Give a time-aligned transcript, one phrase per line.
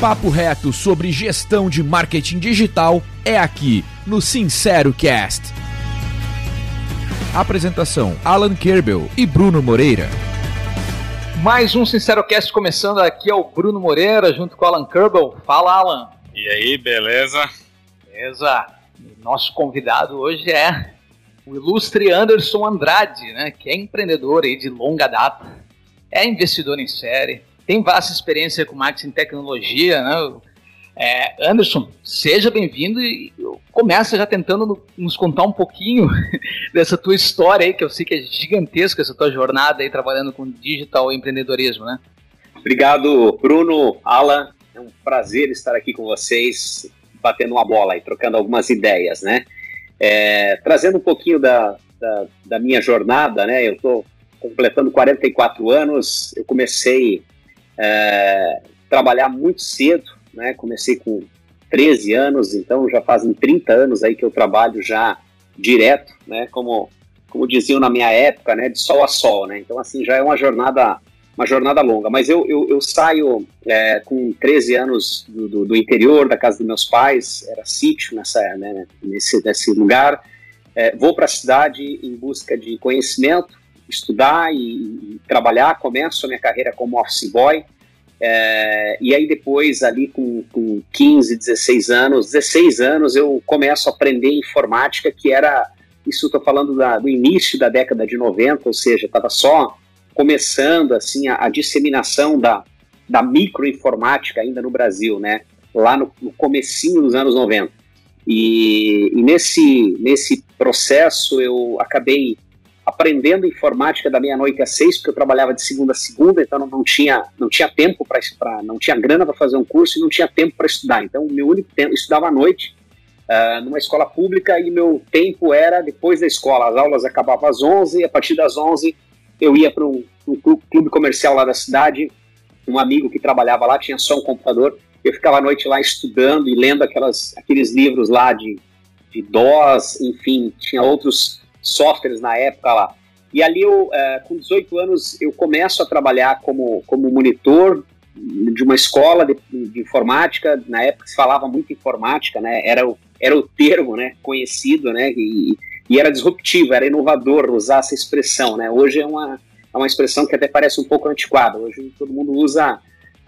[0.00, 5.54] papo reto sobre gestão de marketing digital é aqui no Sincero Cast.
[7.34, 10.06] Apresentação: Alan Kerbel e Bruno Moreira.
[11.42, 15.38] Mais um Sincero Cast começando aqui é o Bruno Moreira junto com o Alan Kerbel.
[15.46, 16.10] Fala, Alan.
[16.34, 17.48] E aí, beleza?
[18.04, 18.66] Beleza.
[19.22, 20.92] Nosso convidado hoje é
[21.46, 25.46] o ilustre Anderson Andrade, né, que é empreendedor aí de longa data,
[26.10, 30.40] é investidor em série, tem vasta experiência com marketing e tecnologia, né?
[30.98, 33.30] É, Anderson, seja bem-vindo e
[33.70, 36.08] começa já tentando nos contar um pouquinho
[36.72, 40.32] dessa tua história aí, que eu sei que é gigantesca, essa tua jornada aí trabalhando
[40.32, 41.98] com digital e empreendedorismo, né?
[42.56, 44.52] Obrigado, Bruno, Alan.
[44.74, 49.44] É um prazer estar aqui com vocês, batendo uma bola e trocando algumas ideias, né?
[50.00, 53.68] É, trazendo um pouquinho da, da, da minha jornada, né?
[53.68, 54.04] Eu estou
[54.40, 57.22] completando 44 anos, eu comecei
[57.78, 60.54] é, trabalhar muito cedo, né?
[60.54, 61.22] Comecei com
[61.70, 65.18] 13 anos, então já fazem 30 anos aí que eu trabalho já
[65.58, 66.46] direto, né?
[66.50, 66.88] Como,
[67.28, 68.68] como diziam na minha época, né?
[68.68, 69.58] De sol a sol, né?
[69.58, 71.00] Então, assim, já é uma jornada
[71.36, 75.76] uma jornada longa, mas eu, eu, eu saio é, com 13 anos do, do, do,
[75.76, 80.22] interior, da casa dos meus pais, era sítio nessa, né, nesse, nesse lugar,
[80.74, 83.48] é, vou para a cidade em busca de conhecimento,
[83.86, 87.64] estudar e, e, trabalhar, começo a minha carreira como office boy,
[88.20, 93.92] é, e aí depois ali com, com 15, 16 anos, 16 anos eu começo a
[93.92, 95.70] aprender informática, que era,
[96.06, 99.76] isso estou falando da, do início da década de 90, ou seja, estava só
[100.14, 102.64] começando assim a, a, disseminação da,
[103.06, 105.42] da microinformática ainda no Brasil, né?
[105.74, 107.70] Lá no, no comecinho dos anos 90.
[108.26, 112.38] E, e nesse, nesse processo eu acabei
[112.96, 116.66] aprendendo informática da meia-noite às seis, porque eu trabalhava de segunda a segunda, então não,
[116.66, 120.08] não tinha, não tinha tempo para não tinha grana para fazer um curso e não
[120.08, 121.04] tinha tempo para estudar.
[121.04, 122.74] Então, o meu único tempo, eu estudava à noite,
[123.28, 126.70] uh, numa escola pública, e meu tempo era depois da escola.
[126.70, 128.96] As aulas acabavam às 11, e a partir das 11
[129.38, 130.02] eu ia para um,
[130.70, 132.10] clube comercial lá da cidade,
[132.66, 136.48] um amigo que trabalhava lá tinha só um computador, eu ficava à noite lá estudando
[136.48, 138.58] e lendo aquelas, aqueles livros lá de,
[139.10, 142.94] de DOS, enfim, tinha outros softwares na época lá.
[143.32, 147.84] E ali, eu, é, com 18 anos, eu começo a trabalhar como, como monitor
[148.16, 150.62] de uma escola de, de, informática.
[150.66, 152.62] Na época se falava muito informática, né?
[152.64, 155.10] Era o, era o termo né, conhecido, né?
[155.10, 155.56] E,
[155.90, 158.70] e era disruptivo, era inovador usar essa expressão, né?
[158.70, 159.38] Hoje é uma,
[159.72, 161.58] é uma expressão que até parece um pouco antiquada.
[161.58, 162.78] Hoje todo mundo usa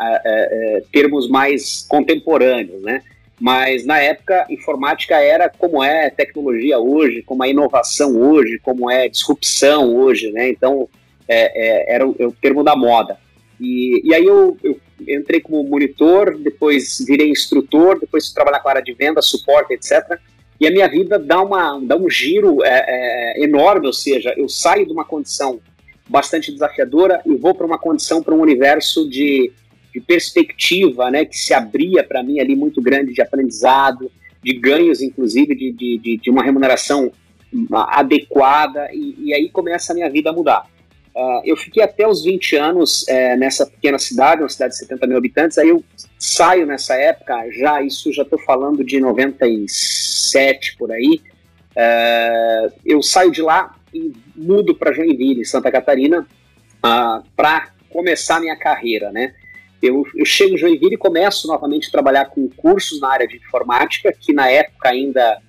[0.01, 3.03] é, é, termos mais contemporâneos, né?
[3.41, 9.09] Mas na época, informática era como é tecnologia hoje, como é inovação hoje, como é
[9.09, 10.49] disrupção hoje, né?
[10.49, 10.89] Então,
[11.29, 13.17] é, é, era o, é o, termo da moda.
[13.61, 18.69] E, e aí eu, eu, entrei como monitor, depois virei instrutor, depois fui trabalhar com
[18.69, 20.19] a área de venda, suporte, etc.
[20.61, 24.49] E a minha vida dá, uma, dá um giro é, é, enorme, ou seja, eu
[24.49, 25.61] saio de uma condição
[26.09, 29.53] bastante desafiadora e vou para uma condição, para um universo de
[29.99, 34.11] de perspectiva, né, que se abria para mim ali muito grande de aprendizado,
[34.43, 37.11] de ganhos, inclusive, de, de, de uma remuneração
[37.73, 40.67] adequada, e, e, aí começa a minha vida a mudar.
[41.17, 45.07] Uh, eu fiquei até os 20 anos uh, nessa pequena cidade, uma cidade de 70
[45.07, 45.83] mil habitantes, aí eu
[46.19, 51.21] saio nessa época, já isso já estou falando de 97 por aí,
[51.73, 58.57] uh, eu saio de lá e mudo para Joinville, Santa Catarina, uh, para começar minha
[58.57, 59.35] carreira, né?
[59.83, 63.37] Eu, eu chego em Joinville e começo novamente a trabalhar com cursos na área de
[63.37, 65.41] informática, que na época ainda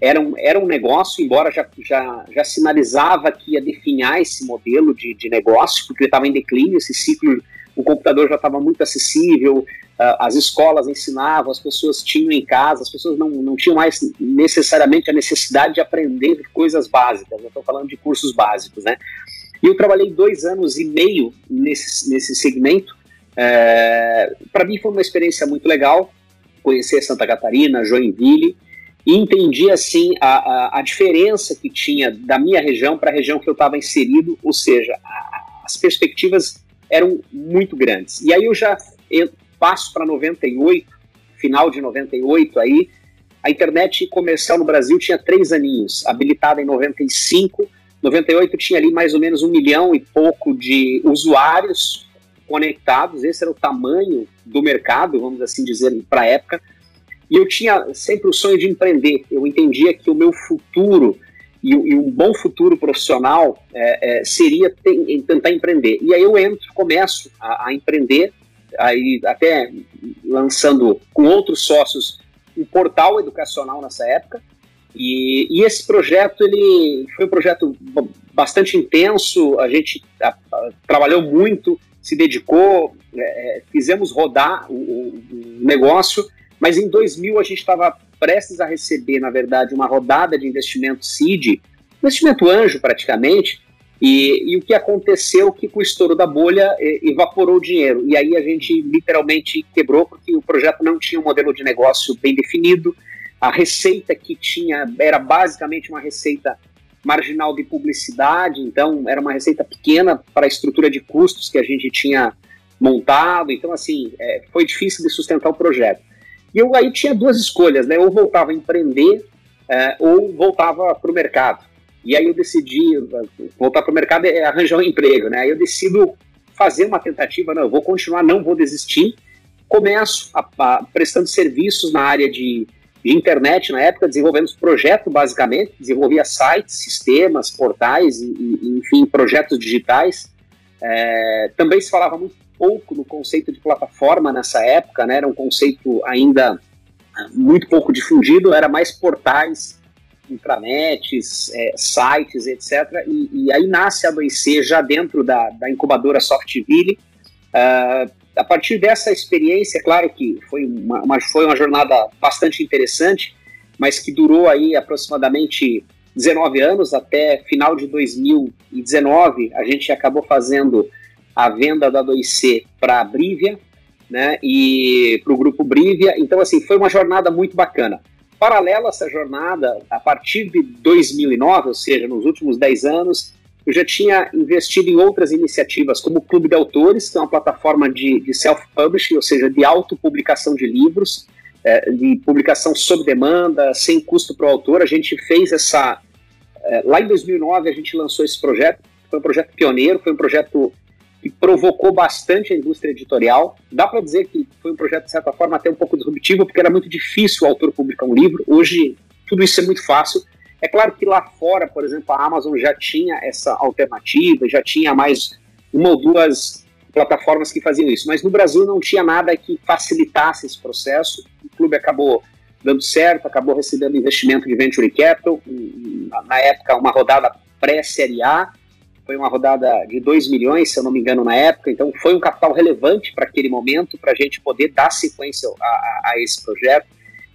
[0.00, 4.94] era um, era um negócio, embora já, já, já sinalizava que ia definhar esse modelo
[4.94, 7.42] de, de negócio, porque estava em declínio, esse ciclo,
[7.74, 12.82] o computador já estava muito acessível, uh, as escolas ensinavam, as pessoas tinham em casa,
[12.82, 17.62] as pessoas não, não tinham mais necessariamente a necessidade de aprender coisas básicas, eu estou
[17.62, 18.96] falando de cursos básicos, né?
[19.62, 22.94] E eu trabalhei dois anos e meio nesse, nesse segmento,
[23.36, 26.12] é, para mim foi uma experiência muito legal
[26.62, 28.56] conhecer Santa Catarina, Joinville,
[29.06, 33.38] e entendi assim a, a, a diferença que tinha da minha região para a região
[33.38, 38.20] que eu estava inserido, ou seja, a, as perspectivas eram muito grandes.
[38.20, 38.76] E aí eu já
[39.60, 40.86] passo para 98,
[41.36, 42.88] final de 98 aí,
[43.42, 47.68] a internet comercial no Brasil tinha três aninhos, habilitada em 95,
[48.02, 52.05] 98 tinha ali mais ou menos um milhão e pouco de usuários
[52.46, 56.60] conectados, esse era o tamanho do mercado, vamos assim dizer, para a época.
[57.30, 59.24] E eu tinha sempre o sonho de empreender.
[59.30, 61.18] Eu entendia que o meu futuro
[61.62, 64.72] e, e um bom futuro profissional é, é, seria
[65.26, 65.98] tentar empreender.
[66.00, 68.32] E aí eu entro, começo a, a, empreender,
[68.78, 69.72] aí até
[70.24, 72.20] lançando com outros sócios
[72.56, 74.40] um portal educacional nessa época.
[74.94, 77.76] E, e, esse projeto ele foi um projeto
[78.32, 79.58] bastante intenso.
[79.58, 85.58] A gente a, a, trabalhou muito, se dedicou, é, é fizemos rodar o, o, o,
[85.58, 86.24] negócio.
[86.60, 91.04] Mas em 2000 a gente estava prestes a receber, na verdade, uma rodada de investimento
[91.04, 91.60] seed,
[92.00, 93.60] investimento anjo praticamente,
[94.00, 98.04] e, e, o que aconteceu que com o estouro da bolha evaporou o dinheiro.
[98.06, 102.14] E aí a gente literalmente quebrou porque o projeto não tinha um modelo de negócio
[102.22, 102.94] bem definido.
[103.40, 106.56] A receita que tinha era basicamente uma receita
[107.06, 111.62] marginal de publicidade, então era uma receita pequena para a estrutura de custos que a
[111.62, 112.32] gente tinha
[112.80, 113.52] montado.
[113.52, 116.02] Então, assim, é, foi difícil de sustentar o projeto.
[116.52, 117.96] E eu aí tinha duas escolhas, né?
[117.96, 119.24] Ou voltava a empreender
[119.70, 121.64] é, ou voltava para o mercado.
[122.04, 122.98] E aí eu decidi
[123.56, 125.40] voltar para o mercado e arranjar um emprego, né?
[125.40, 126.12] Aí eu decido
[126.54, 129.14] fazer uma tentativa, não, eu vou continuar, não vou desistir.
[129.68, 132.66] Começo a, a, prestando serviços na área de,
[133.06, 139.60] de internet na época, desenvolvendo projetos basicamente, desenvolvia sites, sistemas, portais, e, e enfim, projetos
[139.60, 140.28] digitais.
[140.82, 145.18] É, também se falava muito pouco no conceito de plataforma nessa época, né?
[145.18, 146.58] Era um conceito ainda
[147.32, 149.80] muito pouco difundido, era mais portais
[150.28, 153.04] intranets, é, sites, etc.
[153.06, 156.98] E, e, aí nasce a 2C já dentro da, da incubadora Softville.
[157.54, 163.34] Uh, a partir dessa experiência, claro que foi uma, uma, foi uma jornada bastante interessante,
[163.78, 165.84] mas que durou aí aproximadamente
[166.14, 170.88] 19 anos, até final de 2019, a gente acabou fazendo
[171.34, 173.58] a venda da 2C para a Brivia,
[174.08, 176.14] né, e para o grupo Brivia.
[176.16, 178.00] Então, assim, foi uma jornada muito bacana.
[178.38, 183.34] Paralela a essa jornada, a partir de 2009, ou seja, nos últimos 10 anos,
[183.66, 187.28] eu já tinha investido em outras iniciativas, como o Clube de Autores, que é uma
[187.28, 191.26] plataforma de, de self-publishing, ou seja, de autopublicação de livros,
[191.64, 194.82] é, de publicação sob demanda, sem custo para o autor.
[194.82, 196.00] A gente fez essa.
[196.64, 198.78] É, lá em 2009, a gente lançou esse projeto,
[199.10, 200.72] foi um projeto pioneiro, foi um projeto
[201.20, 203.58] que provocou bastante a indústria editorial.
[203.70, 206.60] Dá para dizer que foi um projeto, de certa forma, até um pouco disruptivo, porque
[206.60, 208.44] era muito difícil o autor publicar um livro.
[208.46, 208.96] Hoje,
[209.28, 210.22] tudo isso é muito fácil.
[210.60, 214.94] É claro que lá fora, por exemplo, a Amazon já tinha essa alternativa, já tinha
[214.94, 215.38] mais
[215.72, 220.46] uma ou duas plataformas que faziam isso, mas no Brasil não tinha nada que facilitasse
[220.46, 221.22] esse processo.
[221.44, 222.22] O clube acabou
[222.64, 225.40] dando certo, acabou recebendo investimento de venture capital,
[226.26, 227.30] na época uma rodada
[227.60, 228.50] pré-série A,
[229.06, 232.14] foi uma rodada de 2 milhões, se eu não me engano, na época, então foi
[232.14, 236.12] um capital relevante para aquele momento, para a gente poder dar sequência a, a, a,
[236.20, 236.88] esse projeto.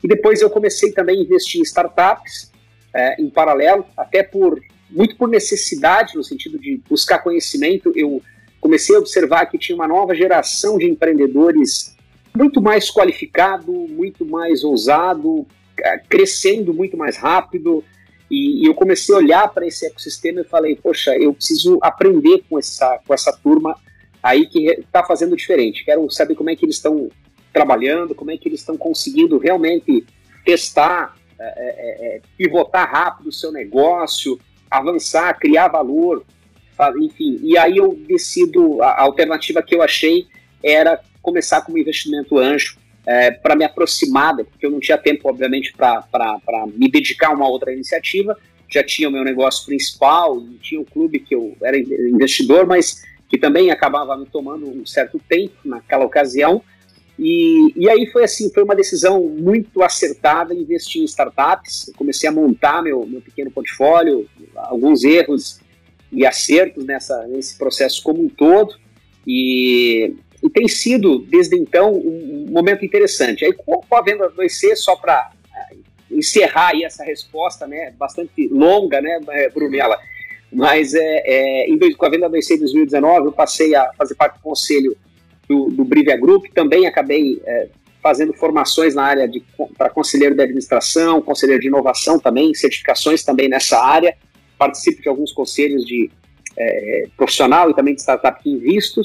[0.03, 2.50] E depois eu comecei também a investir em startups,
[2.93, 8.21] é, em paralelo, até por muito por necessidade, no sentido de buscar conhecimento, eu
[8.59, 11.95] comecei a observar que tinha uma nova geração de empreendedores
[12.35, 15.47] muito mais qualificado, muito mais ousado,
[16.09, 17.83] crescendo muito mais rápido,
[18.29, 22.43] e, e eu comecei a olhar para esse ecossistema e falei, poxa, eu preciso aprender
[22.49, 23.75] com essa, com essa turma
[24.23, 25.83] aí que está fazendo diferente.
[25.83, 27.09] Quero saber como é que eles estão
[27.51, 30.05] trabalhando, como é que eles estão conseguindo realmente
[30.45, 34.39] testar, é, é, é, pivotar rápido o seu negócio,
[34.69, 36.23] avançar, criar valor,
[36.99, 37.39] enfim.
[37.43, 40.27] E aí eu decido, a alternativa que eu achei
[40.63, 45.27] era começar com um investimento anjo é, para me aproximar, porque eu não tinha tempo,
[45.27, 46.05] obviamente, para
[46.73, 48.37] me dedicar a uma outra iniciativa.
[48.69, 53.37] Já tinha o meu negócio principal tinha o clube que eu era investidor, mas que
[53.37, 56.63] também acabava me tomando um certo tempo naquela ocasião.
[57.17, 61.89] E, e aí foi assim, foi uma decisão muito acertada investir em startups.
[61.89, 65.59] Eu comecei a montar meu, meu pequeno portfólio, alguns erros
[66.11, 68.75] e acertos nessa, nesse processo como um todo.
[69.25, 73.45] E, e tem sido, desde então, um momento interessante.
[73.45, 75.75] Aí, com a venda 2C, só para eh,
[76.09, 79.99] encerrar aí essa resposta, né, bastante longa, né, eh, Brunella,
[80.51, 84.41] mas é, é, com a venda 2C em 2019, eu passei a fazer parte do
[84.41, 84.97] conselho
[85.51, 87.67] do, do Brivia Group, também acabei é,
[88.01, 89.29] fazendo formações na área
[89.77, 94.15] para conselheiro de administração, conselheiro de inovação também, certificações também nessa área,
[94.57, 96.09] participo de alguns conselhos de
[96.57, 99.01] é, profissional e também de startup que invisto,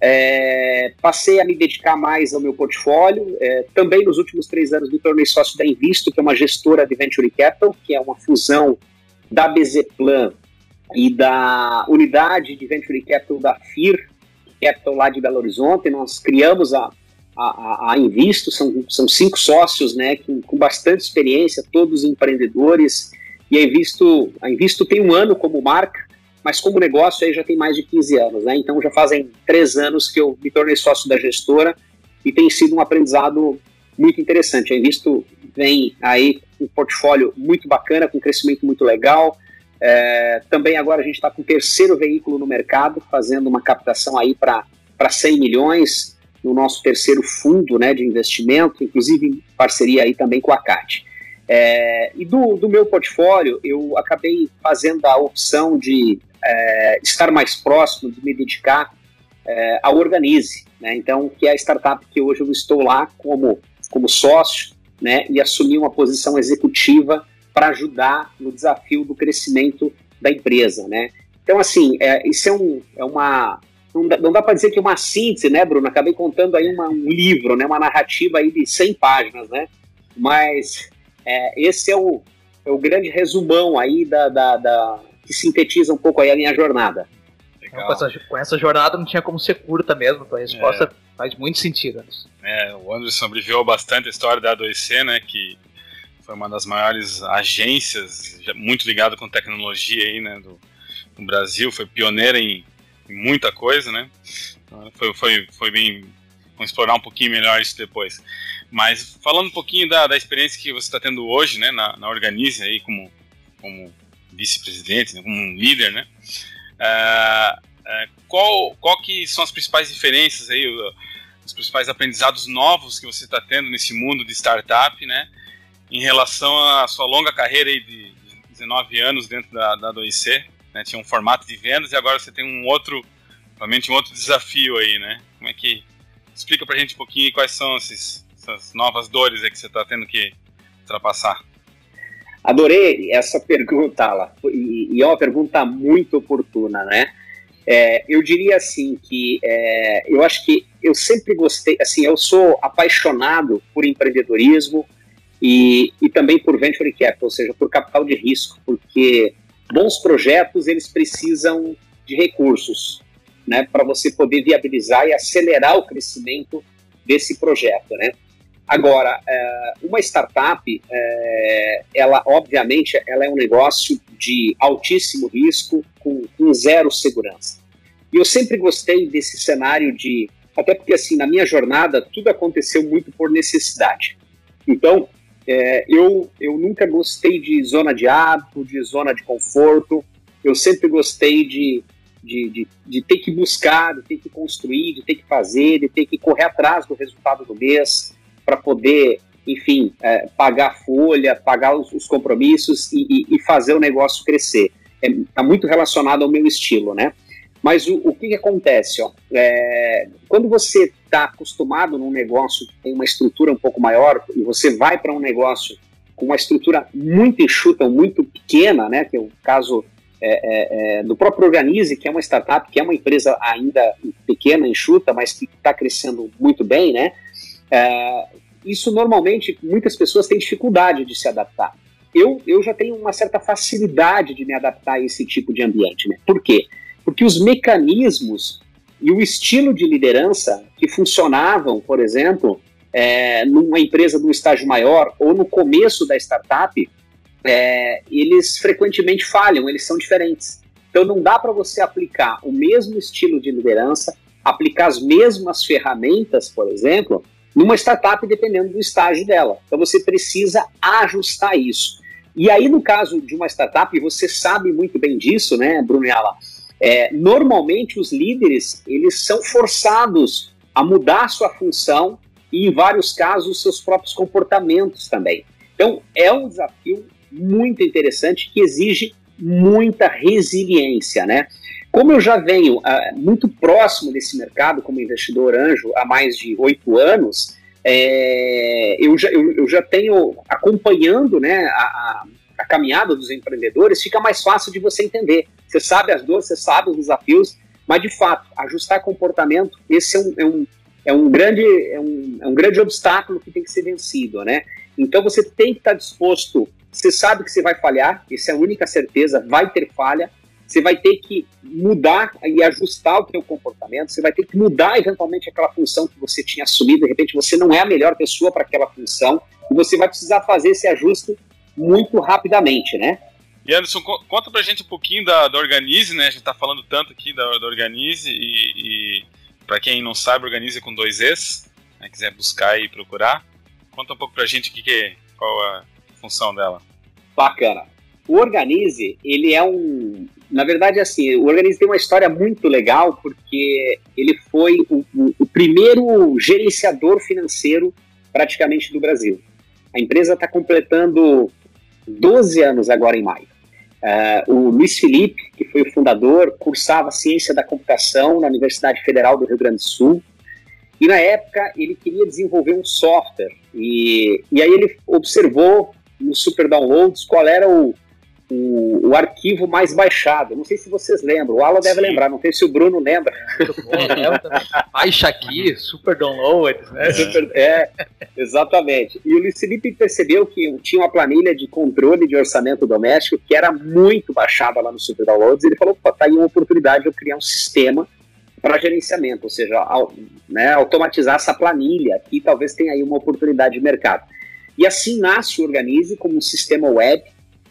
[0.00, 3.36] é, passei a me dedicar mais ao meu portfólio.
[3.40, 6.86] É, também nos últimos três anos me tornei sócio da Invisto, que é uma gestora
[6.86, 8.76] de Venture Capital, que é uma fusão
[9.30, 10.32] da BZPlan
[10.94, 14.10] e da unidade de Venture Capital da FIR
[14.64, 15.90] Capital lá de Belo Horizonte.
[15.90, 16.90] Nós criamos a,
[17.36, 23.10] a, a Invisto, são, são cinco sócios né, com, com bastante experiência, todos empreendedores.
[23.50, 26.00] E a Invisto, a Invisto tem um ano como marca,
[26.42, 28.56] mas como negócio aí já tem mais de 15 anos, né?
[28.56, 31.74] Então já fazem três anos que eu me tornei sócio da gestora
[32.24, 33.58] e tem sido um aprendizado
[33.98, 34.72] muito interessante.
[34.72, 35.24] A Invisto
[35.56, 39.38] vem aí um portfólio muito bacana, com crescimento muito legal.
[39.86, 44.16] É, também agora a gente está com o terceiro veículo no mercado, fazendo uma captação
[44.16, 44.64] aí para
[45.10, 50.52] 100 milhões no nosso terceiro fundo né, de investimento, inclusive em parceria aí também com
[50.52, 51.04] a CAT.
[51.46, 57.54] É, e do, do meu portfólio, eu acabei fazendo a opção de é, estar mais
[57.54, 58.90] próximo, de me dedicar
[59.46, 60.96] é, ao Organize, né?
[60.96, 63.60] então, que é a startup que hoje eu estou lá como,
[63.90, 70.30] como sócio né, e assumi uma posição executiva para ajudar no desafio do crescimento da
[70.30, 70.88] empresa.
[70.88, 71.10] Né?
[71.44, 73.60] Então, assim, é, isso é, um, é uma.
[73.94, 75.86] Não dá, dá para dizer que é uma síntese, né, Bruno?
[75.86, 79.68] Acabei contando aí uma, um livro, né, uma narrativa aí de 100 páginas, né?
[80.16, 80.90] Mas
[81.24, 82.20] é, esse é o,
[82.64, 86.52] é o grande resumão aí da, da, da, que sintetiza um pouco aí a minha
[86.52, 87.06] jornada.
[87.70, 90.90] Com essa, com essa, jornada não tinha como ser curta mesmo, a resposta é.
[91.16, 92.04] faz muito sentido.
[92.42, 95.58] É, o Anderson abreviou bastante a história da A2C, né, que
[96.24, 100.58] foi uma das maiores agências, muito ligada com tecnologia aí, né, do,
[101.16, 102.64] do Brasil, foi pioneira em,
[103.08, 104.10] em, muita coisa, né,
[104.94, 106.04] foi, foi, foi bem,
[106.56, 108.22] vamos explorar um pouquinho melhor isso depois.
[108.70, 112.08] Mas falando um pouquinho da, da experiência que você está tendo hoje, né, na, na
[112.08, 113.12] Organize aí como,
[113.60, 113.94] como
[114.32, 116.06] vice-presidente, né, como um líder, né,
[116.74, 120.66] Uh, uh, qual, qual que são as principais diferenças aí,
[121.44, 125.28] os principais aprendizados novos que você está tendo nesse mundo de startup, né?
[125.90, 128.14] Em relação à sua longa carreira aí de
[128.50, 130.82] 19 anos dentro da, da 2C, né?
[130.84, 133.04] Tinha um formato de vendas e agora você tem um outro,
[133.56, 135.20] realmente um outro desafio aí, né?
[135.38, 135.84] Como é que
[136.34, 140.06] explica pra gente um pouquinho quais são esses, essas novas dores que você está tendo
[140.06, 140.32] que
[140.80, 141.40] ultrapassar?
[142.42, 147.14] Adorei essa pergunta, Ala, e, e é uma pergunta muito oportuna, né?
[147.66, 152.58] É, eu diria assim que é, eu acho que eu sempre gostei, assim, eu sou
[152.60, 154.86] apaixonado por empreendedorismo
[155.40, 159.34] e, e também por venture capital, ou seja, por capital de risco, porque
[159.72, 161.76] bons projetos eles precisam
[162.06, 163.02] de recursos,
[163.46, 166.64] né, para você poder viabilizar e acelerar o crescimento
[167.04, 168.12] desse projeto, né?
[168.66, 176.22] Agora, é, uma startup, é, ela obviamente ela é um negócio de altíssimo risco com,
[176.54, 177.58] zero segurança.
[178.10, 182.82] E eu sempre gostei desse cenário de, até porque assim na minha jornada tudo aconteceu
[182.88, 184.16] muito por necessidade.
[184.66, 185.08] Então,
[185.46, 190.04] é, eu eu nunca gostei de zona de hábito, de zona de conforto.
[190.42, 191.82] Eu sempre gostei de
[192.24, 195.88] de, de, de ter que buscar, de ter que construir, de ter que fazer, de
[195.88, 201.76] ter que correr atrás do resultado do mês para poder, enfim, é, pagar folha, pagar
[201.76, 204.72] os, os compromissos e, e, e, fazer o negócio crescer.
[205.02, 207.12] Está é, tá muito relacionado ao meu estilo, né?
[207.64, 209.00] Mas o, o que, que, acontece?
[209.00, 214.22] Ó, é, quando você está acostumado num negócio que tem uma estrutura um pouco maior
[214.36, 215.74] e você vai para um negócio
[216.14, 219.82] com uma estrutura muito enxuta, muito pequena, né, que é o caso
[220.20, 223.94] é, é, é, do próprio Organize, que é uma startup, que é uma empresa ainda
[224.26, 227.12] pequena, enxuta, mas que está crescendo muito bem, né?
[227.70, 228.26] É,
[228.62, 231.74] isso normalmente muitas pessoas têm dificuldade de se adaptar.
[232.14, 236.10] Eu, eu já tenho uma certa facilidade de me adaptar a esse tipo de ambiente.
[236.10, 236.18] Né?
[236.26, 236.66] Por quê?
[237.04, 238.60] Porque os mecanismos
[239.00, 242.60] e o estilo de liderança que funcionavam, por exemplo,
[242.92, 246.90] é, numa empresa um estágio maior ou no começo da startup,
[247.44, 250.62] é, eles frequentemente falham, eles são diferentes.
[250.88, 256.48] Então não dá para você aplicar o mesmo estilo de liderança, aplicar as mesmas ferramentas,
[256.48, 259.58] por exemplo, numa startup dependendo do estágio dela.
[259.66, 262.02] Então você precisa ajustar isso.
[262.36, 266.36] E aí, no caso de uma startup, você sabe muito bem disso, né, Bruno Yala?
[266.84, 272.18] É, normalmente os líderes eles são forçados a mudar sua função
[272.52, 275.44] e, em vários casos, seus próprios comportamentos também.
[275.74, 281.48] Então, é um desafio muito interessante que exige muita resiliência, né?
[281.90, 282.82] Como eu já venho uh,
[283.16, 289.30] muito próximo desse mercado como investidor anjo há mais de oito anos, é, eu, já,
[289.30, 292.24] eu, eu, já tenho acompanhando né, a,
[292.58, 295.46] a, caminhada dos empreendedores, fica mais fácil de você entender.
[295.74, 300.20] Você sabe as dores, você sabe os desafios, mas de fato, ajustar comportamento, esse é
[300.20, 300.66] um, é um,
[301.06, 304.44] é um, grande, é um, é um grande obstáculo que tem que ser vencido.
[304.44, 304.62] Né?
[304.96, 308.56] Então você tem que estar disposto, você sabe que você vai falhar, essa é a
[308.56, 310.30] única certeza, vai ter falha,
[310.64, 314.96] você vai ter que mudar e ajustar o seu comportamento, você vai ter que mudar
[314.96, 318.52] eventualmente aquela função que você tinha assumido, de repente você não é a melhor pessoa
[318.52, 321.36] para aquela função, e você vai precisar fazer esse ajuste
[321.76, 323.18] muito rapidamente, né?
[323.66, 326.26] E Anderson, conta pra gente um pouquinho da, da Organize, né?
[326.26, 329.24] A gente tá falando tanto aqui da, da Organize e, e
[329.66, 331.70] para quem não sabe, Organize com dois Es.
[331.98, 333.44] né, quiser buscar e procurar.
[333.90, 335.84] Conta um pouco pra gente que que, qual a
[336.20, 336.82] função dela.
[337.34, 337.84] Bacana.
[338.28, 340.26] O Organize, ele é um.
[340.50, 345.34] Na verdade, assim, o Organize tem uma história muito legal porque ele foi o, o,
[345.38, 347.94] o primeiro gerenciador financeiro
[348.32, 349.40] praticamente do Brasil.
[349.94, 351.50] A empresa está completando
[352.06, 353.53] 12 anos agora em maio.
[354.04, 359.38] Uh, o Luiz Felipe, que foi o fundador, cursava Ciência da Computação na Universidade Federal
[359.38, 360.22] do Rio Grande do Sul.
[361.00, 363.56] E na época ele queria desenvolver um software.
[363.72, 367.94] E, e aí ele observou no Super Downloads qual era o,
[368.50, 370.54] o, o, arquivo mais baixado.
[370.54, 373.32] Não sei se vocês lembram, o Alan deve lembrar, não sei se o Bruno lembra.
[374.92, 376.78] Baixa aqui, super download.
[376.92, 377.12] Né?
[377.12, 377.90] Super, é,
[378.36, 379.20] exatamente.
[379.24, 383.56] E o Luiz Felipe percebeu que tinha uma planilha de controle de orçamento doméstico que
[383.56, 385.64] era muito baixada lá no Super Downloads.
[385.64, 388.06] E ele falou: tá aí uma oportunidade de eu criar um sistema
[388.60, 390.10] para gerenciamento, ou seja, ao,
[390.48, 394.26] né, automatizar essa planilha aqui, talvez tenha aí uma oportunidade de mercado.
[394.78, 397.22] E assim nasce o Organize como um sistema web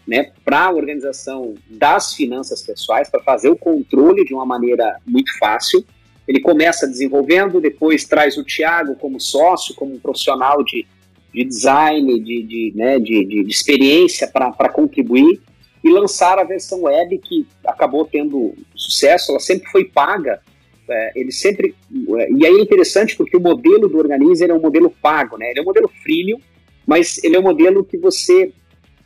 [0.08, 5.38] né, para a organização das finanças pessoais, para fazer o controle de uma maneira muito
[5.38, 5.84] fácil.
[6.28, 10.86] Ele começa desenvolvendo, depois traz o Tiago como sócio, como um profissional de,
[11.34, 15.42] de design, de, de, né, de, de, experiência para contribuir,
[15.84, 20.40] e lançar a versão web que acabou tendo sucesso, ela sempre foi paga.
[20.90, 21.76] É, ele sempre.
[21.92, 25.50] E aí é interessante porque o modelo do Organizer é um modelo pago, né?
[25.50, 26.40] Ele é um modelo freemium,
[26.86, 28.54] mas ele é um modelo que você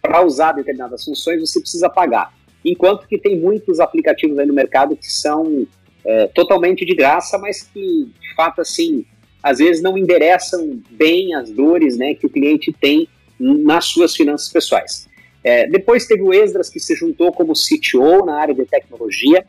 [0.08, 2.34] para usar determinadas funções você precisa pagar.
[2.64, 5.68] Enquanto que tem muitos aplicativos aí no mercado que são
[6.06, 9.06] é, totalmente de graça, mas que de fato assim
[9.44, 13.08] às vezes não endereçam bem as dores né, que o cliente tem
[13.40, 15.08] nas suas finanças pessoais.
[15.44, 19.46] É, depois teve o Esdras que se juntou como CTO na área de tecnologia.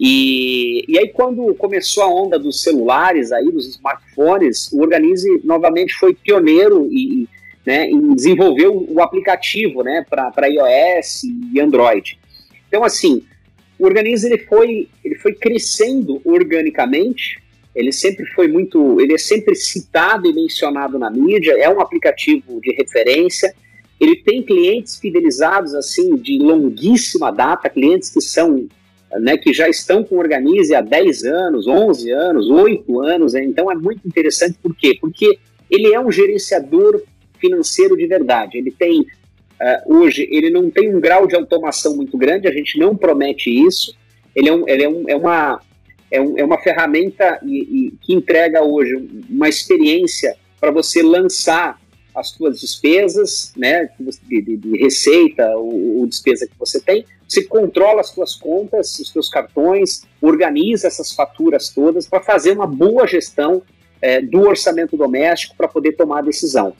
[0.00, 5.92] E, e aí, quando começou a onda dos celulares, aí, dos smartphones, o Organize novamente
[5.94, 7.28] foi pioneiro e,
[7.64, 12.18] né, em desenvolver o, o aplicativo né, para iOS e Android.
[12.68, 13.22] Então, assim,
[13.78, 17.42] o Organize ele foi, ele foi crescendo organicamente,
[17.74, 22.60] ele sempre foi muito, ele é sempre citado e mencionado na mídia, é um aplicativo
[22.60, 23.54] de referência,
[24.00, 28.68] ele tem clientes fidelizados assim de longuíssima data, clientes que são
[29.20, 33.44] né, que já estão com o Organize há 10 anos, 11 anos, 8 anos, né,
[33.44, 34.96] então é muito interessante, por quê?
[35.00, 35.38] Porque
[35.70, 37.02] ele é um gerenciador
[37.42, 38.56] financeiro de verdade.
[38.56, 42.78] Ele tem, uh, hoje, ele não tem um grau de automação muito grande, a gente
[42.78, 43.96] não promete isso.
[44.34, 45.60] Ele é, um, ele é, um, é uma,
[46.08, 48.94] é, um, é uma ferramenta e, e, que entrega hoje
[49.28, 51.82] uma experiência para você lançar
[52.14, 58.02] as suas despesas, né, de, de, de receita ou, despesa que você tem, você controla
[58.02, 63.62] as suas contas, os seus cartões, organiza essas faturas todas para fazer uma boa gestão
[64.02, 66.74] é, do orçamento doméstico para poder tomar a decisão.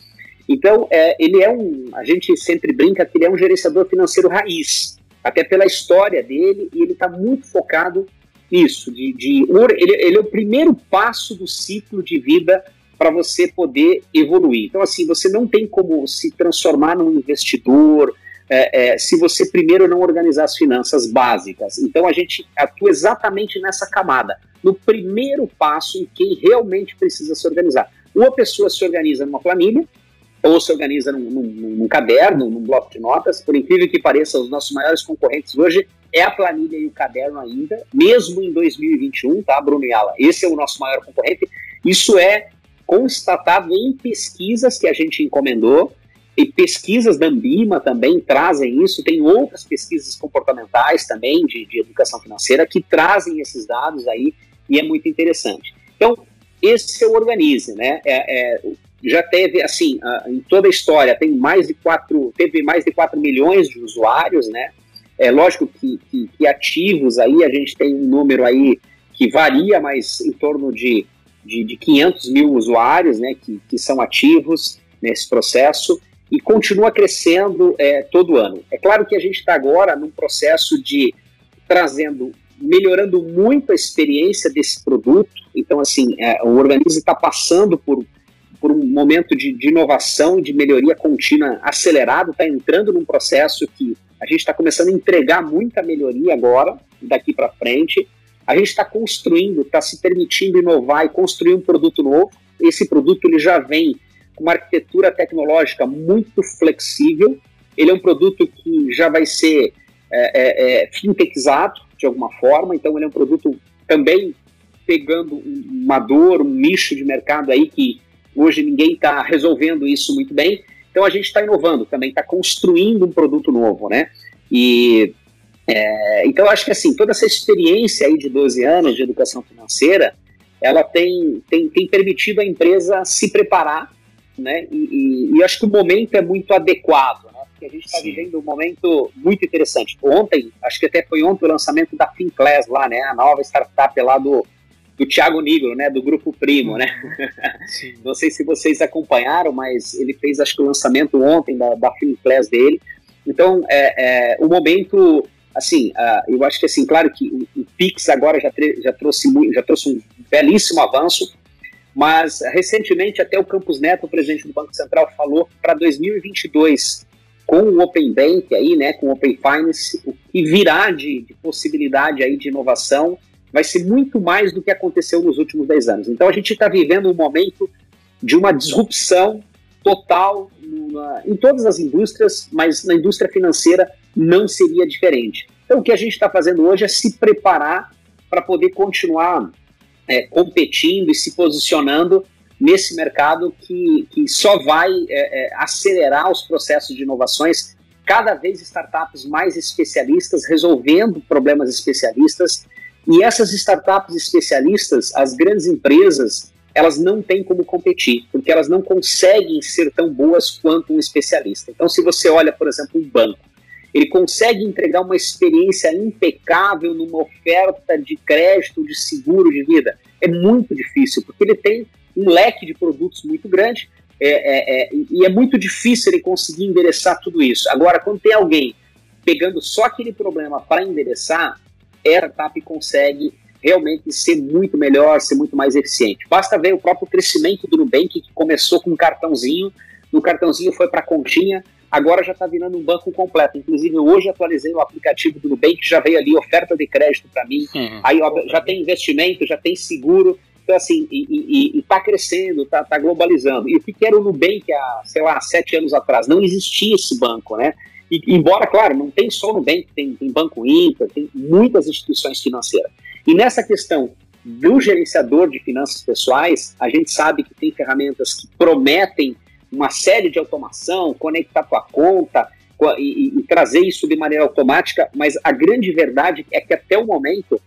[0.49, 1.91] Então, é, ele é um.
[1.95, 6.69] A gente sempre brinca que ele é um gerenciador financeiro raiz, até pela história dele,
[6.75, 8.07] e ele está muito focado
[8.51, 8.93] nisso.
[8.93, 9.47] De, de
[9.79, 12.63] ele, ele é o primeiro passo do ciclo de vida
[12.99, 14.67] para você poder evoluir.
[14.67, 18.15] Então, assim, você não tem como se transformar num investidor
[18.49, 21.79] é, é, se você primeiro não organizar as finanças básicas.
[21.79, 27.49] Então, a gente atua exatamente nessa camada, no primeiro passo em quem realmente precisa se
[27.49, 27.91] organizar.
[28.15, 29.85] Uma pessoa se organiza numa planilha,
[30.43, 33.41] ou se organiza num, num, num, caderno, num bloco de notas.
[33.43, 37.39] Por incrível que pareça, os nossos maiores concorrentes hoje é a planilha e o caderno
[37.39, 40.13] ainda, mesmo em 2021, tá, Bruno e Ala?
[40.19, 41.49] Esse é o nosso maior concorrente.
[41.85, 42.49] Isso é
[42.85, 45.93] constatado em pesquisas que a gente encomendou,
[46.37, 52.19] e pesquisas da Ambima também trazem isso, tem outras pesquisas comportamentais também de, de educação
[52.21, 54.33] financeira que trazem esses dados aí,
[54.69, 55.75] e é muito interessante.
[55.95, 56.17] Então,
[56.61, 58.01] esse é o Organize, né?
[58.05, 58.61] É, é,
[59.09, 63.19] já teve, assim, em toda a história, tem mais de 4, teve mais de 4
[63.19, 64.71] milhões de usuários, né?
[65.19, 68.79] É lógico que, que, que, ativos aí, a gente tem um número aí
[69.12, 71.07] que varia, mas em torno de,
[71.45, 77.75] de, de 500 mil usuários, né, que, que são ativos nesse processo e continua crescendo
[77.79, 78.65] é, todo ano.
[78.71, 81.15] É claro que a gente está agora num processo de
[81.69, 85.31] trazendo, melhorando muito a experiência desse produto.
[85.55, 88.05] Então, assim, é, o Organize está passando por
[88.62, 93.96] por um momento de, de inovação de melhoria contínua acelerado, está entrando num processo que
[94.20, 98.07] a gente está começando a entregar muita melhoria agora, daqui para frente.
[98.46, 102.31] A gente está construindo, está se permitindo inovar e construir um produto novo.
[102.61, 103.96] Esse produto ele já vem
[104.37, 107.37] com uma arquitetura tecnológica muito flexível.
[107.77, 109.72] Ele é um produto que já vai ser
[110.12, 114.37] é, é, é, fintechizado de alguma forma, então ele é um produto também
[114.87, 118.01] pegando uma dor, um nicho de mercado aí que
[118.35, 120.64] hoje ninguém está resolvendo isso muito bem.
[120.90, 124.11] Então a gente está inovando também, está construindo um produto novo, né?
[124.51, 125.14] E
[125.66, 130.14] é, então acho que assim, toda essa experiência aí de 12 anos de educação financeira,
[130.61, 133.92] ela tem, tem, tem permitido a empresa se preparar,
[134.38, 134.66] né?
[134.71, 137.40] E, e, e acho que o momento é muito adequado, né?
[137.51, 139.97] Porque a gente está vivendo um momento muito interessante.
[140.03, 143.01] Ontem, acho que até foi ontem o lançamento da FinClass lá, né?
[143.03, 144.47] A nova startup lá do,
[144.97, 146.87] do Thiago Nigro, né, do Grupo Primo, né?
[147.67, 147.95] Sim.
[148.05, 151.93] Não sei se vocês acompanharam, mas ele fez, acho que o lançamento ontem da, da
[152.23, 152.81] Class dele.
[153.27, 157.67] Então, é, é, o momento, assim, uh, eu acho que, assim, claro que o, o
[157.77, 158.53] Pix agora já,
[158.83, 160.01] já, trouxe, já trouxe um
[160.31, 161.35] belíssimo avanço,
[161.95, 167.07] mas recentemente até o Campos Neto, o presidente do Banco Central, falou para 2022
[167.47, 171.35] com o Open Bank aí, né, com o Open Finance, o que virá de, de
[171.35, 173.19] possibilidade aí de inovação
[173.53, 176.09] vai ser muito mais do que aconteceu nos últimos 10 anos.
[176.09, 177.69] Então a gente está vivendo um momento
[178.23, 179.43] de uma disrupção
[179.83, 185.47] total numa, em todas as indústrias, mas na indústria financeira não seria diferente.
[185.65, 187.91] Então o que a gente está fazendo hoje é se preparar
[188.31, 189.51] para poder continuar
[190.09, 192.25] é, competindo e se posicionando
[192.59, 198.61] nesse mercado que, que só vai é, é, acelerar os processos de inovações, cada vez
[198.61, 202.67] startups mais especialistas resolvendo problemas especialistas
[203.07, 208.81] e essas startups especialistas, as grandes empresas, elas não têm como competir, porque elas não
[208.81, 211.71] conseguem ser tão boas quanto um especialista.
[211.71, 213.41] Então, se você olha, por exemplo, um banco,
[213.93, 219.99] ele consegue entregar uma experiência impecável numa oferta de crédito, de seguro de vida.
[220.21, 221.87] É muito difícil, porque ele tem
[222.17, 226.67] um leque de produtos muito grande é, é, é, e é muito difícil ele conseguir
[226.67, 227.69] endereçar tudo isso.
[227.71, 228.75] Agora, quando tem alguém
[229.25, 231.61] pegando só aquele problema para endereçar,
[232.05, 236.27] startup consegue realmente ser muito melhor, ser muito mais eficiente.
[236.29, 239.73] Basta ver o próprio crescimento do Nubank, que começou com um cartãozinho,
[240.12, 243.57] no cartãozinho foi para a continha, agora já está virando um banco completo.
[243.57, 247.67] Inclusive, hoje atualizei o aplicativo do Nubank, já veio ali oferta de crédito para mim,
[248.03, 252.99] aí ó, já tem investimento, já tem seguro, então assim, e está crescendo, está tá
[252.99, 253.69] globalizando.
[253.69, 256.27] E o que era o Nubank há, sei lá, sete anos atrás?
[256.27, 257.75] Não existia esse banco, né?
[258.12, 262.42] E, embora, claro, não tem só o Nubank, tem, tem Banco Inter, tem muitas instituições
[262.42, 262.92] financeiras.
[263.27, 264.11] E nessa questão
[264.44, 269.35] do gerenciador de finanças pessoais, a gente sabe que tem ferramentas que prometem
[269.72, 272.46] uma série de automação, conectar tua conta
[272.98, 276.98] e, e, e trazer isso de maneira automática, mas a grande verdade é que até
[276.98, 277.59] o momento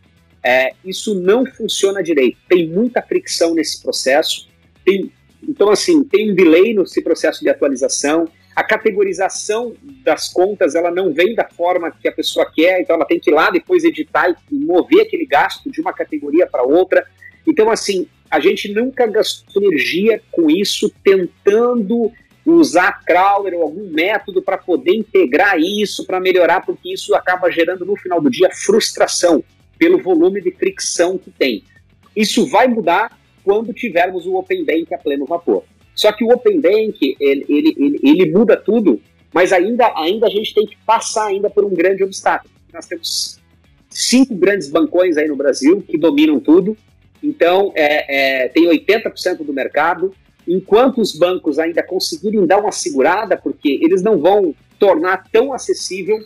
[0.43, 2.38] é, isso não funciona direito.
[2.47, 4.47] Tem muita fricção nesse processo,
[4.84, 10.89] tem, então assim, tem um delay nesse processo de atualização, a categorização das contas ela
[10.89, 13.84] não vem da forma que a pessoa quer, então ela tem que ir lá depois
[13.84, 17.06] editar e mover aquele gasto de uma categoria para outra.
[17.46, 22.12] Então, assim, a gente nunca gastou energia com isso tentando
[22.46, 27.86] usar crawler ou algum método para poder integrar isso, para melhorar, porque isso acaba gerando
[27.86, 29.44] no final do dia frustração
[29.78, 31.63] pelo volume de fricção que tem.
[32.15, 35.63] Isso vai mudar quando tivermos o Open Bank a pleno vapor.
[35.95, 39.01] Só que o Open Bank, ele, ele, ele, ele, muda tudo,
[39.34, 42.53] mas ainda, ainda a gente tem que passar ainda por um grande obstáculo.
[42.73, 43.39] Nós temos
[43.89, 46.77] cinco grandes bancões aí no Brasil que dominam tudo,
[47.23, 50.13] então é, é, tem 80% do mercado,
[50.47, 56.19] enquanto os bancos ainda conseguirem dar uma segurada, porque eles não vão tornar tão acessível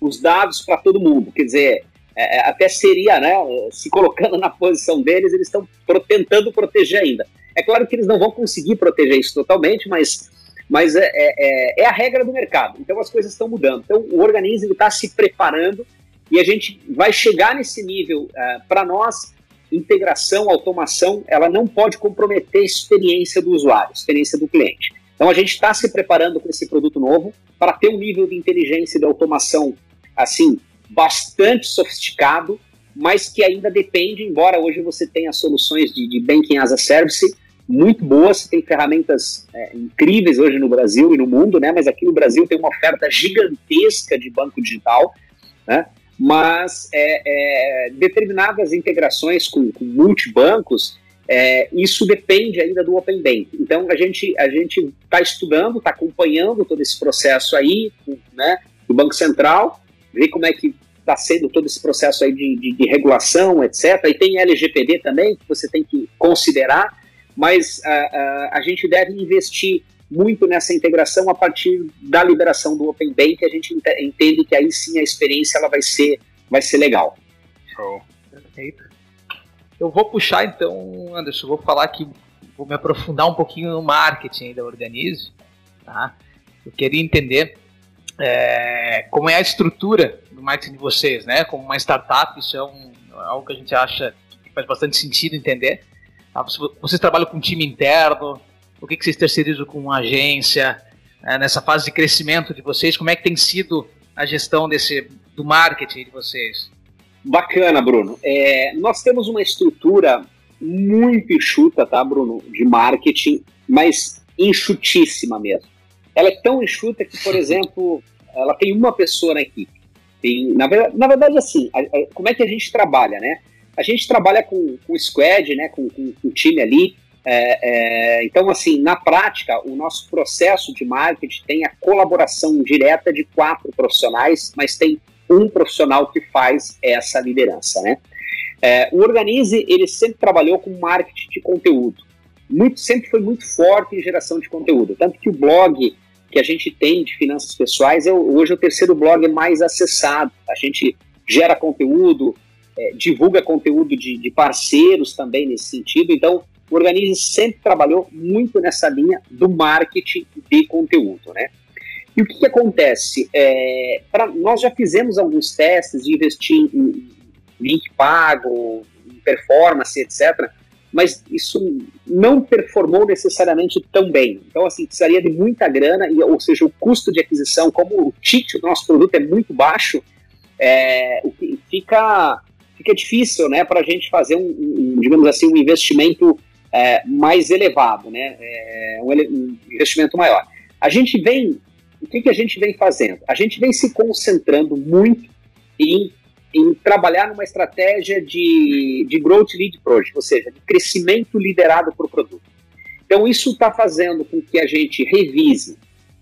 [0.00, 1.32] os dados para todo mundo.
[1.32, 1.84] Quer dizer,
[2.16, 3.34] é, é, até seria, né,
[3.70, 5.66] se colocando na posição deles, eles estão
[6.06, 7.26] tentando proteger ainda.
[7.56, 10.30] É claro que eles não vão conseguir proteger isso totalmente, mas,
[10.68, 12.78] mas é, é, é a regra do mercado.
[12.80, 13.82] Então as coisas estão mudando.
[13.84, 15.86] Então o organismo está se preparando
[16.30, 18.22] e a gente vai chegar nesse nível.
[18.22, 19.34] Uh, Para nós,
[19.70, 24.92] integração, automação, ela não pode comprometer a experiência do usuário, a experiência do cliente.
[25.14, 28.34] Então a gente está se preparando com esse produto novo para ter um nível de
[28.34, 29.74] inteligência e de automação
[30.16, 32.60] assim bastante sofisticado,
[32.94, 37.34] mas que ainda depende, embora hoje você tenha soluções de, de Banking as a Service
[37.68, 41.72] muito boas, tem ferramentas é, incríveis hoje no Brasil e no mundo, né?
[41.72, 45.14] Mas aqui no Brasil tem uma oferta gigantesca de banco digital,
[45.66, 45.86] né?
[46.18, 47.22] Mas é,
[47.86, 53.48] é, determinadas integrações com, com multibancos, é, isso depende ainda do Open Bank.
[53.54, 57.90] Então a gente a gente está estudando, está acompanhando todo esse processo aí,
[58.34, 58.58] né?
[58.86, 59.80] Do Banco Central,
[60.12, 64.02] ver como é que está sendo todo esse processo aí de, de, de, regulação, etc.
[64.06, 66.98] E tem LGPD também, que você tem que considerar,
[67.36, 72.88] mas uh, uh, a gente deve investir muito nessa integração a partir da liberação do
[72.88, 76.78] Open Bank, a gente entende que aí sim a experiência ela vai ser, vai ser
[76.78, 77.16] legal.
[77.74, 78.02] Show.
[78.30, 78.84] Perfeito.
[79.80, 82.06] Eu vou puxar então, Anderson, vou falar aqui
[82.56, 85.32] vou me aprofundar um pouquinho no marketing da Organize,
[85.84, 86.16] tá?
[86.64, 87.58] Eu queria entender
[88.18, 91.44] é, como é a estrutura do marketing de vocês, né?
[91.44, 95.34] Como uma startup, isso é um, algo que a gente acha que faz bastante sentido
[95.34, 95.84] entender.
[96.34, 96.44] Tá?
[96.82, 98.40] Vocês trabalham com time interno,
[98.80, 100.82] o que, que vocês terceirizam com agência,
[101.24, 105.08] é, nessa fase de crescimento de vocês, como é que tem sido a gestão desse,
[105.34, 106.70] do marketing de vocês?
[107.24, 108.18] Bacana, Bruno.
[108.22, 110.22] É, nós temos uma estrutura
[110.60, 115.68] muito enxuta, tá, Bruno, de marketing, mas enxutíssima mesmo.
[116.14, 118.02] Ela é tão enxuta que, por exemplo,
[118.34, 119.80] ela tem uma pessoa na equipe.
[120.20, 123.38] Tem, na, verdade, na verdade, assim, a, a, como é que a gente trabalha, né?
[123.76, 126.96] A gente trabalha com, com squad, né, com, com, com time ali.
[127.26, 133.12] É, é, então, assim, na prática, o nosso processo de marketing tem a colaboração direta
[133.12, 137.96] de quatro profissionais, mas tem um profissional que faz essa liderança, né?
[138.60, 142.02] É, o Organize, ele sempre trabalhou com marketing de conteúdo.
[142.48, 144.94] Muito, sempre foi muito forte em geração de conteúdo.
[144.98, 145.94] Tanto que o blog
[146.30, 150.32] que a gente tem de finanças pessoais é hoje é o terceiro blog mais acessado.
[150.48, 150.96] A gente
[151.28, 152.34] gera conteúdo,
[152.78, 156.12] é, divulga conteúdo de, de, parceiros também nesse sentido.
[156.12, 161.48] Então, o Organize sempre trabalhou muito nessa linha do marketing de conteúdo, né?
[162.16, 163.28] E o que, que acontece?
[163.32, 167.08] É, pra, nós já fizemos alguns testes de investir em
[167.60, 170.50] link pago, em performance, etc.,
[170.92, 171.60] mas isso
[172.06, 174.40] não performou necessariamente tão bem.
[174.48, 178.14] Então, assim, precisaria de muita grana, e, ou seja, o custo de aquisição, como o
[178.22, 180.00] ticket do nosso produto é muito baixo,
[180.56, 181.20] é,
[181.68, 182.40] fica,
[182.84, 186.38] fica difícil né, para a gente fazer um, um, digamos assim, um investimento
[186.70, 190.46] é, mais elevado, né, é, um, um investimento maior.
[190.80, 191.58] A gente vem
[192.04, 193.20] o que, que a gente vem fazendo?
[193.26, 195.30] A gente vem se concentrando muito
[195.80, 196.12] em,
[196.54, 202.10] em trabalhar numa estratégia de, de growth lead project, ou seja, de crescimento liderado por
[202.10, 202.42] produto.
[203.06, 205.78] Então, isso está fazendo com que a gente revise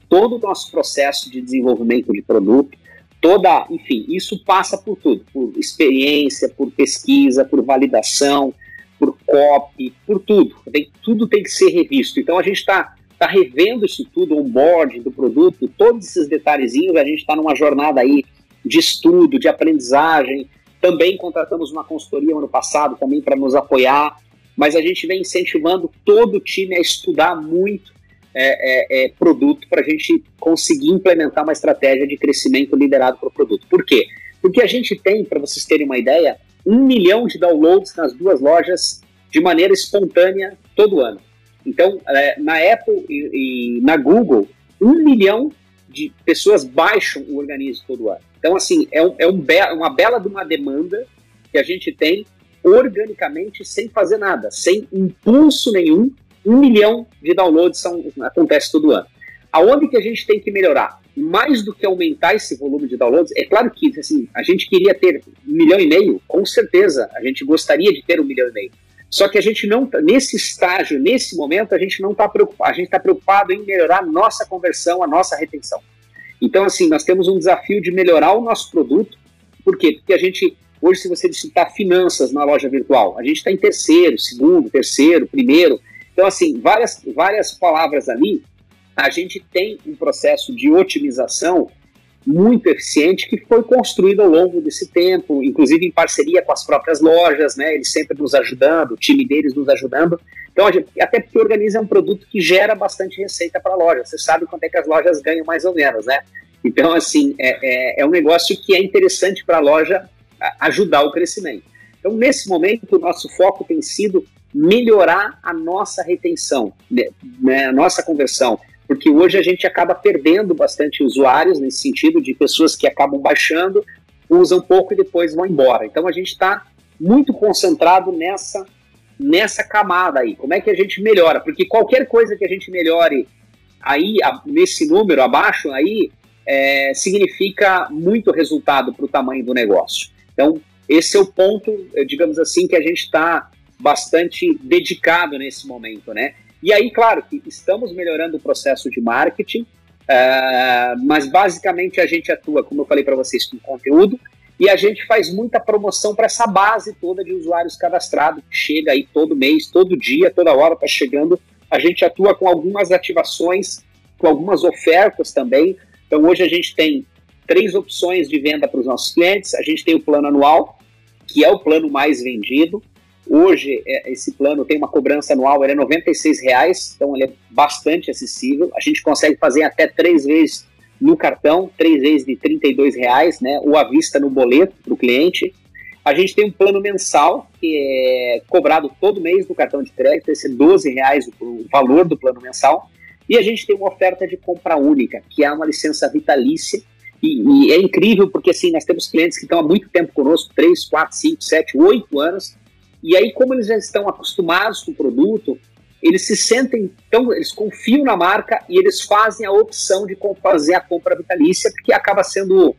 [0.09, 2.79] todo o nosso processo de desenvolvimento de produto,
[3.23, 8.53] toda, enfim, isso passa por tudo, por experiência, por pesquisa, por validação,
[8.99, 10.57] por copy, por tudo.
[10.71, 12.21] Tem, tudo tem que ser revisto.
[12.21, 16.97] Então, a gente está está revendo isso tudo, o onboard do produto, todos esses detalhezinhos,
[16.97, 18.25] a gente está numa jornada aí
[18.65, 20.49] de estudo, de aprendizagem.
[20.81, 24.17] Também contratamos uma consultoria ano passado também para nos apoiar,
[24.57, 27.93] mas a gente vem incentivando todo o time a estudar muito
[28.35, 33.33] é, é, é, produto para a gente conseguir implementar uma estratégia de crescimento liderado por
[33.33, 33.66] produto.
[33.68, 34.07] Por quê?
[34.40, 38.40] Porque a gente tem, para vocês terem uma ideia, um milhão de downloads nas duas
[38.40, 41.21] lojas de maneira espontânea todo ano.
[41.64, 44.49] Então, é, na Apple e, e, na Google,
[44.81, 45.53] um milhão
[45.88, 48.21] de pessoas baixam o organismo todo ano.
[48.38, 51.07] Então, assim, é, um, é um be uma bela de uma demanda
[51.51, 52.27] que a gente tem
[52.64, 56.11] organicamente sem fazer nada, sem impulso nenhum.
[56.44, 59.07] Um milhão de downloads são, acontece todo ano.
[59.52, 61.00] Aonde que a gente tem que melhorar?
[61.14, 64.94] Mais do que aumentar esse volume de downloads, é claro que assim, a gente queria
[64.94, 68.52] ter um milhão e meio, com certeza, a gente gostaria de ter um milhão e
[68.52, 68.70] meio.
[69.12, 72.70] Só que a gente não, tá, nesse estágio, nesse momento, a gente não está preocupado,
[72.70, 75.83] a gente está preocupado em melhorar a nossa conversão, a nossa retenção.
[76.40, 79.18] Então, assim, nós temos um desafio de melhorar o nosso produto.
[79.62, 79.92] Por quê?
[79.92, 83.57] Porque a gente, hoje, se você citar finanças na loja virtual, a gente está em
[83.59, 85.78] terceiro, segundo, terceiro, primeiro.
[86.12, 88.42] Então, assim, várias, várias palavras ali,
[88.96, 91.70] a gente tem um processo de otimização
[92.27, 97.01] muito eficiente que foi construído ao longo desse tempo, inclusive em parceria com as próprias
[97.01, 97.75] lojas, né?
[97.75, 100.20] Eles sempre nos ajudando, o time deles nos ajudando.
[100.53, 104.05] Então, gente, até porque organiza um produto que gera bastante receita para a loja.
[104.05, 106.20] Você sabe quanto é que as lojas ganham mais ou menos, né?
[106.64, 110.09] Então, assim, é, é, é um negócio que é interessante para a loja
[110.61, 111.64] ajudar o crescimento.
[111.98, 118.03] Então, nesse momento, o nosso foco tem sido melhorar a nossa retenção, né, a nossa
[118.03, 118.59] conversão
[118.93, 123.83] porque hoje a gente acaba perdendo bastante usuários nesse sentido de pessoas que acabam baixando,
[124.29, 125.87] usam pouco e depois vão embora.
[125.87, 126.67] Então a gente está
[127.01, 128.67] muito concentrado nessa
[129.19, 130.35] nessa camada aí.
[130.35, 131.41] Como é que a gente melhora?
[131.41, 133.29] Porque qualquer coisa que a gente melhore
[133.81, 136.11] aí a, nesse número abaixo aí
[136.45, 140.11] é, significa muito resultado para o tamanho do negócio.
[140.35, 141.73] Então esse é o ponto,
[142.07, 143.51] digamos assim, que a gente está
[143.83, 146.35] bastante dedicado nesse momento, né?
[146.62, 152.31] E aí, claro, que estamos melhorando o processo de marketing, uh, mas basicamente a gente
[152.31, 154.18] atua, como eu falei para vocês, com conteúdo
[154.62, 158.92] e a gente faz muita promoção para essa base toda de usuários cadastrados, que chega
[158.92, 161.37] aí todo mês, todo dia, toda hora está chegando.
[161.68, 163.85] A gente atua com algumas ativações,
[164.16, 165.77] com algumas ofertas também.
[166.07, 167.05] Então hoje a gente tem
[167.45, 169.53] três opções de venda para os nossos clientes.
[169.55, 170.79] A gente tem o plano anual,
[171.27, 172.81] que é o plano mais vendido.
[173.29, 177.31] Hoje, é, esse plano tem uma cobrança anual, ele é R$ reais, então ele é
[177.51, 178.71] bastante acessível.
[178.75, 180.67] A gente consegue fazer até três vezes
[181.01, 184.97] no cartão, três vezes de R$ reais, né, ou à vista no boleto para o
[184.97, 185.55] cliente.
[186.05, 190.31] A gente tem um plano mensal que é cobrado todo mês no cartão de crédito,
[190.31, 192.91] esse é R$ reais o valor do plano mensal.
[193.29, 196.83] E a gente tem uma oferta de compra única, que é uma licença vitalícia.
[197.23, 200.53] E, e é incrível porque assim, nós temos clientes que estão há muito tempo conosco
[200.57, 202.57] 3, 4, 5, 7, 8 anos
[203.03, 205.59] e aí, como eles já estão acostumados com o produto,
[206.03, 210.75] eles se sentem, então eles confiam na marca e eles fazem a opção de fazer
[210.75, 212.75] a compra vitalícia, porque acaba sendo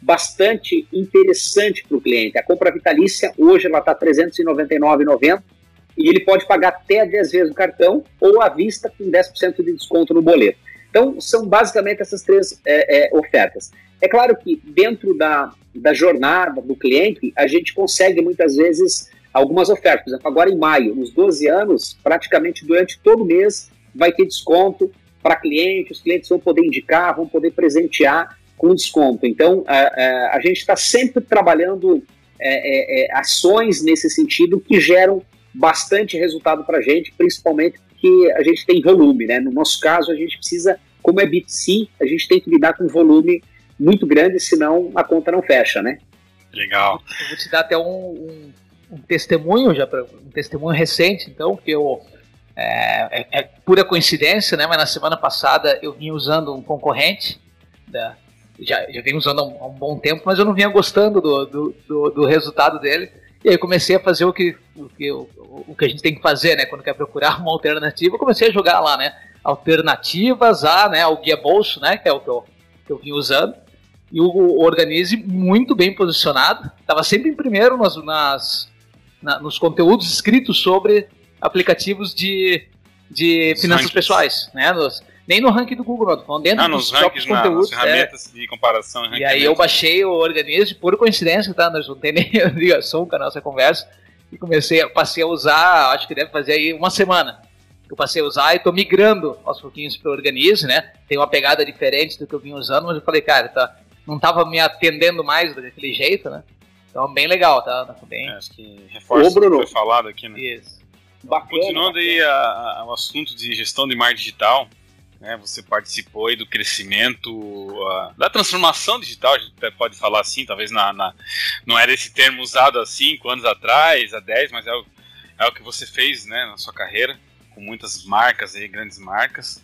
[0.00, 2.38] bastante interessante para o cliente.
[2.38, 5.42] A compra vitalícia, hoje ela está R$ 399,90
[5.96, 9.72] e ele pode pagar até 10 vezes o cartão ou à vista com 10% de
[9.72, 10.58] desconto no boleto.
[10.88, 13.72] Então, são basicamente essas três é, é, ofertas.
[14.00, 19.68] É claro que dentro da, da jornada do cliente, a gente consegue muitas vezes algumas
[19.68, 20.04] ofertas.
[20.04, 24.90] Por exemplo, agora em maio, nos 12 anos, praticamente durante todo mês vai ter desconto
[25.22, 29.26] para cliente, os clientes vão poder indicar, vão poder presentear com desconto.
[29.26, 32.02] Então, a, a, a gente está sempre trabalhando
[32.40, 38.32] é, é, é, ações nesse sentido que geram bastante resultado para a gente, principalmente porque
[38.36, 39.26] a gente tem volume.
[39.26, 39.40] Né?
[39.40, 42.86] No nosso caso, a gente precisa, como é B2C, a gente tem que lidar com
[42.86, 43.42] volume
[43.78, 45.98] muito grande, senão a conta não fecha, né?
[46.52, 47.02] Legal.
[47.22, 48.52] Eu vou te dar até um, um
[48.90, 52.02] um testemunho, já um testemunho recente, então, que eu
[52.60, 54.66] é, é, é, pura coincidência, né?
[54.66, 57.40] Mas na semana passada eu vinha usando um concorrente,
[57.86, 58.16] da,
[58.58, 61.46] já, já vinha usando há um, um, bom tempo, mas eu não vinha gostando do,
[61.46, 63.12] do, do, do resultado dele.
[63.44, 65.28] E aí comecei a fazer o que, o, que, o,
[65.68, 66.66] o que a gente tem que fazer, né?
[66.66, 69.14] Quando quer procurar uma alternativa, comecei a jogar lá, né?
[69.44, 71.96] Alternativas a, né, ao guia bolso, né?
[71.96, 72.44] Que é o que eu,
[72.84, 73.54] que eu vinha usando.
[74.10, 76.72] E o Organize muito bem posicionado.
[76.80, 78.68] Estava sempre em primeiro nas, nas,
[79.22, 81.08] na, nos conteúdos escritos sobre
[81.40, 82.66] aplicativos de,
[83.10, 84.72] de finanças pessoais, né?
[84.72, 87.70] Nos, nem no ranking do Google, não, falando dentro ah, dos próprios conteúdos.
[87.70, 88.38] Nas ferramentas é.
[88.38, 89.14] de comparação.
[89.14, 91.70] E aí eu baixei o organismo por coincidência, tá?
[91.70, 93.86] Não tem nem ligação com a nossa conversa.
[94.32, 97.42] E comecei, passei a usar, acho que deve fazer aí uma semana.
[97.90, 100.92] Eu passei a usar e tô migrando aos pouquinhos para o organismo, né?
[101.06, 103.76] Tem uma pegada diferente do que eu vinha usando, mas eu falei, cara, tá,
[104.06, 106.42] não tava me atendendo mais daquele jeito, né?
[106.90, 107.84] Então, bem legal, tá?
[107.84, 108.28] tá bem...
[108.28, 110.38] É, acho que reforça o que foi falado aqui, né?
[110.40, 110.78] Isso.
[111.22, 114.68] Bacana, Continuando aí a, a, o assunto de gestão de marketing digital,
[115.20, 120.46] né, você participou aí do crescimento, uh, da transformação digital, a gente pode falar assim,
[120.46, 121.12] talvez na, na,
[121.66, 124.86] não era esse termo usado há 5 anos atrás, há 10, mas é o,
[125.38, 127.18] é o que você fez né, na sua carreira,
[127.50, 129.62] com muitas marcas aí, grandes marcas.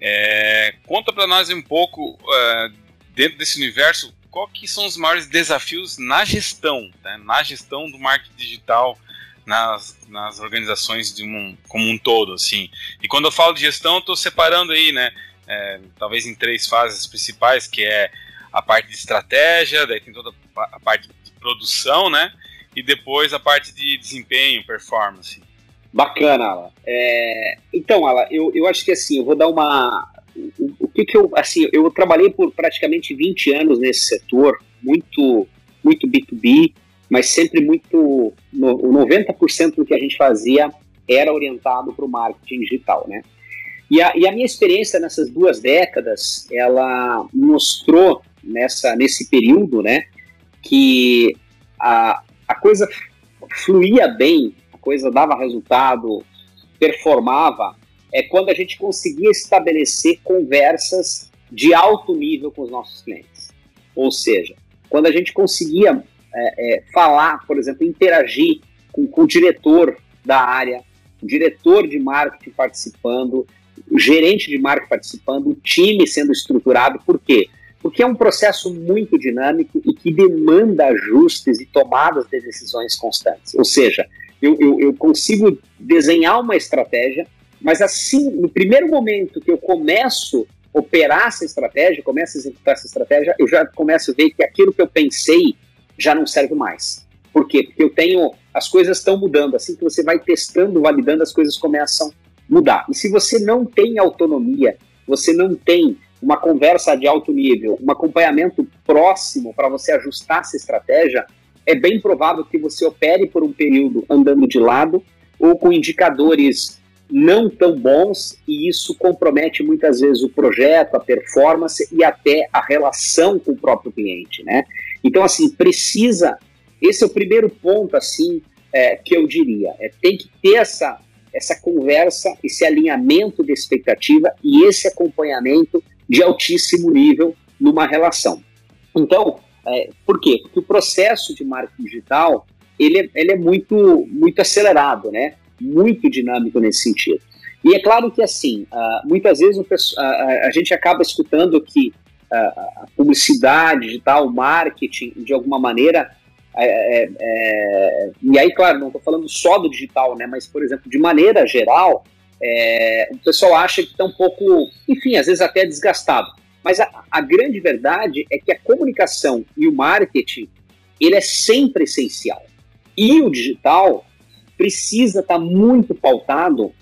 [0.00, 2.74] É, conta para nós um pouco, uh,
[3.14, 7.20] dentro desse universo, qual que são os maiores desafios na gestão, né?
[7.24, 8.98] na gestão do marketing digital
[9.46, 12.68] nas, nas organizações de um, como um todo, assim.
[13.00, 15.12] E quando eu falo de gestão, estou separando aí, né,
[15.46, 18.10] é, talvez em três fases principais, que é
[18.52, 22.32] a parte de estratégia, daí tem toda a parte de produção, né,
[22.74, 25.40] e depois a parte de desempenho, performance.
[25.92, 26.72] Bacana, Ala.
[26.84, 30.10] É, então, Ala, eu, eu acho que assim, eu vou dar uma,
[30.94, 35.46] que que eu, assim, eu trabalhei por praticamente 20 anos nesse setor, muito,
[35.82, 36.72] muito B2B,
[37.10, 40.70] mas sempre muito, no, 90% do que a gente fazia
[41.08, 43.22] era orientado para o marketing digital, né?
[43.90, 50.04] E a, e a, minha experiência nessas duas décadas, ela mostrou nessa, nesse período, né,
[50.62, 51.36] que
[51.78, 52.88] a, a coisa
[53.64, 56.24] fluía bem, a coisa dava resultado,
[56.78, 57.76] performava,
[58.14, 63.52] é quando a gente conseguia estabelecer conversas de alto nível com os nossos clientes.
[63.94, 64.54] Ou seja,
[64.88, 66.00] quando a gente conseguia
[66.32, 68.60] é, é, falar, por exemplo, interagir
[68.92, 70.82] com, com, o diretor da área,
[71.20, 73.44] o diretor de marketing participando,
[73.90, 77.00] o gerente de marketing participando, o time sendo estruturado.
[77.04, 77.48] Por quê?
[77.80, 83.54] Porque é um processo muito dinâmico e que demanda ajustes e tomadas de decisões constantes.
[83.54, 84.06] Ou seja,
[84.40, 87.26] eu, eu, eu consigo desenhar uma estratégia
[87.64, 92.74] mas assim, no primeiro momento que eu começo a operar essa estratégia, começo a executar
[92.74, 95.56] essa estratégia, eu já começo a ver que aquilo que eu pensei
[95.96, 97.06] já não serve mais.
[97.32, 97.62] Por quê?
[97.62, 98.32] Porque eu tenho.
[98.52, 99.56] As coisas estão mudando.
[99.56, 102.12] Assim que você vai testando, validando, as coisas começam a
[102.46, 102.84] mudar.
[102.90, 104.76] E se você não tem autonomia,
[105.08, 110.56] você não tem uma conversa de alto nível, um acompanhamento próximo para você ajustar essa
[110.56, 111.26] estratégia,
[111.64, 115.02] é bem provável que você opere por um período andando de lado
[115.38, 116.78] ou com indicadores
[117.10, 122.64] não tão bons e isso compromete muitas vezes o projeto, a performance e até a
[122.64, 124.64] relação com o próprio cliente, né?
[125.02, 126.38] Então, assim, precisa,
[126.80, 128.42] esse é o primeiro ponto, assim,
[128.72, 129.74] é, que eu diria.
[129.78, 130.98] É, tem que ter essa,
[131.32, 138.42] essa conversa, esse alinhamento de expectativa e esse acompanhamento de altíssimo nível numa relação.
[138.96, 140.40] Então, é, por quê?
[140.42, 142.46] Porque o processo de marketing digital
[142.78, 145.34] ele é, ele é muito, muito acelerado, né?
[145.60, 147.20] Muito dinâmico nesse sentido.
[147.64, 150.00] E é claro que, assim, uh, muitas vezes uh,
[150.42, 151.92] a gente acaba escutando que
[152.32, 156.10] a publicidade digital, o marketing, de alguma maneira,
[156.56, 160.62] é, é, é, e aí, claro, não estou falando só do digital, né, mas, por
[160.62, 162.04] exemplo, de maneira geral,
[162.42, 166.28] é, o pessoal acha que está um pouco, enfim, às vezes até desgastado.
[166.62, 170.48] Mas a, a, grande verdade é que a comunicação e o marketing,
[171.00, 172.42] ele é sempre essencial.
[172.96, 174.06] E o digital
[174.56, 176.72] precisa estar tá muito pautado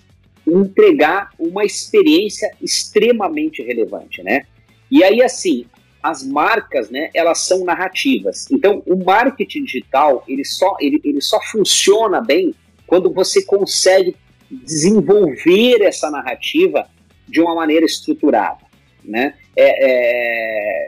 [0.47, 4.45] em entregar uma experiência extremamente relevante, né?
[4.91, 5.65] E aí, assim,
[6.01, 8.51] as marcas, né, elas são narrativas.
[8.51, 12.53] Então, o marketing digital, ele só, ele, ele só funciona bem
[12.85, 14.15] quando você consegue
[14.51, 16.87] desenvolver essa narrativa
[17.27, 18.65] de uma maneira estruturada,
[19.03, 19.33] né?
[19.55, 20.87] É,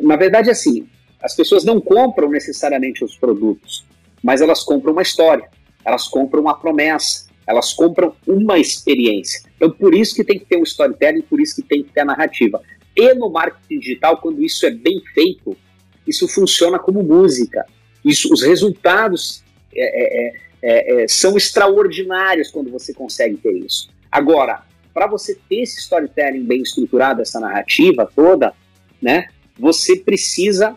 [0.00, 0.86] na verdade, assim,
[1.20, 3.84] as pessoas não compram necessariamente os produtos,
[4.22, 5.50] mas elas compram uma história,
[5.86, 9.48] elas compram uma promessa, elas compram uma experiência.
[9.56, 12.00] Então, por isso que tem que ter um storytelling, por isso que tem que ter
[12.00, 12.60] a narrativa.
[12.96, 15.56] E no marketing digital, quando isso é bem feito,
[16.06, 17.64] isso funciona como música.
[18.04, 20.32] Isso, os resultados é é, é,
[20.62, 23.88] é, é, são extraordinários quando você consegue ter isso.
[24.10, 28.54] Agora, para você ter esse storytelling bem estruturado, essa narrativa toda,
[29.00, 29.28] né,
[29.58, 30.74] você precisa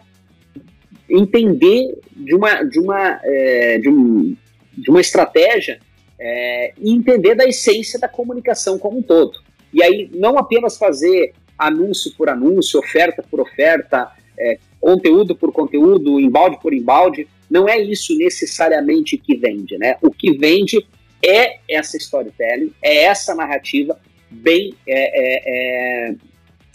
[1.09, 4.35] entender de uma, de uma, é, de, um,
[4.81, 5.79] de uma estratégia
[6.19, 9.39] é, e entender da essência da comunicação como um todo.
[9.73, 16.19] E aí, não apenas fazer anúncio por anúncio, oferta por oferta, é, conteúdo por conteúdo,
[16.19, 17.27] embalde por embalde.
[17.49, 19.97] Não é isso necessariamente que vende, né?
[20.01, 20.85] O que vende
[21.23, 23.99] é essa storytelling, é essa narrativa
[24.29, 26.15] bem é, é, é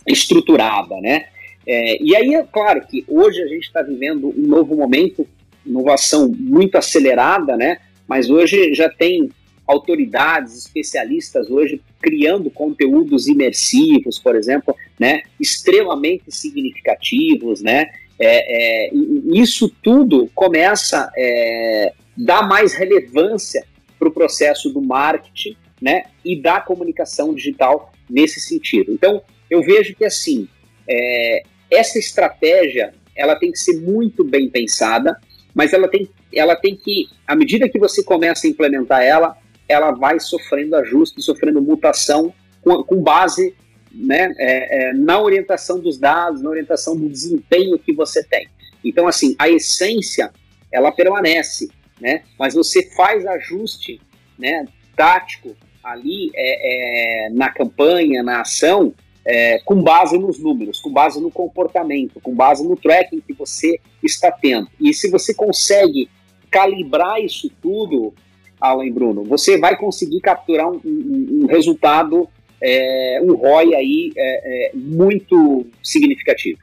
[0.07, 1.27] estruturada, né?
[1.67, 5.27] É, e aí é claro que hoje a gente está vivendo um novo momento,
[5.65, 7.79] inovação muito acelerada, né?
[8.09, 9.31] Mas hoje já tem
[9.67, 17.87] autoridades, especialistas hoje criando conteúdos imersivos, por exemplo, né, extremamente significativos, né,
[18.19, 18.91] é, é,
[19.33, 23.65] isso tudo começa a é, dar mais relevância
[23.99, 28.93] para o processo do marketing, né, e da comunicação digital nesse sentido.
[28.93, 30.49] Então, eu vejo que assim,
[30.89, 35.19] é, essa estratégia, ela tem que ser muito bem pensada,
[35.55, 39.37] mas ela tem, ela tem que, à medida que você começa a implementar ela,
[39.69, 42.33] ela vai sofrendo ajuste, sofrendo mutação
[42.63, 43.55] com, com base
[43.93, 48.49] né, é, é, na orientação dos dados, na orientação do desempenho que você tem.
[48.85, 50.33] Então, assim, a essência,
[50.71, 51.69] ela permanece,
[52.01, 54.01] né, mas você faz ajuste
[54.39, 54.67] né,
[54.97, 58.93] tático ali é, é na campanha, na ação,
[59.27, 63.81] é, com base nos números, com base no comportamento, com base no tracking que você
[64.03, 64.69] está tendo.
[64.79, 66.11] E se você consegue
[66.55, 68.15] calibrar isso tudo,
[68.61, 72.29] Alan Bruno, você vai conseguir capturar um, um, um resultado,
[72.63, 76.61] é, um ROI aí é, é, muito significativo.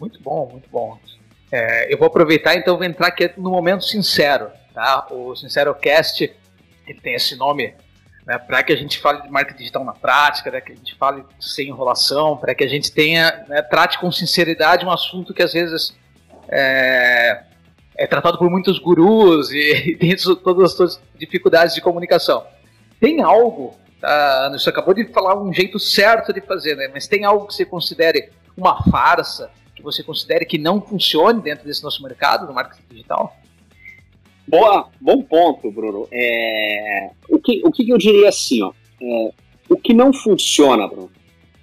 [0.00, 0.96] Muito bom, muito bom.
[1.50, 5.08] É, eu vou aproveitar então vou entrar aqui no momento sincero, tá?
[5.10, 6.32] O Sincero Cast
[6.86, 7.74] ele tem esse nome
[8.24, 10.94] né, para que a gente fale de marketing digital na prática, né, que a gente
[10.94, 15.42] fale sem enrolação, para que a gente tenha né, trate com sinceridade um assunto que
[15.42, 15.94] às vezes
[16.48, 17.42] é,
[17.96, 22.44] é tratado por muitos gurus e, e tem todas as suas dificuldades de comunicação.
[23.00, 26.90] Tem algo, tá, você acabou de falar um jeito certo de fazer, né?
[26.92, 31.66] mas tem algo que você considere uma farsa, que você considere que não funcione dentro
[31.66, 33.36] desse nosso mercado do marketing digital?
[34.46, 36.08] Boa, bom ponto, Bruno.
[36.12, 39.32] É, o, que, o que eu diria assim, ó, é,
[39.68, 41.10] o que não funciona, Bruno?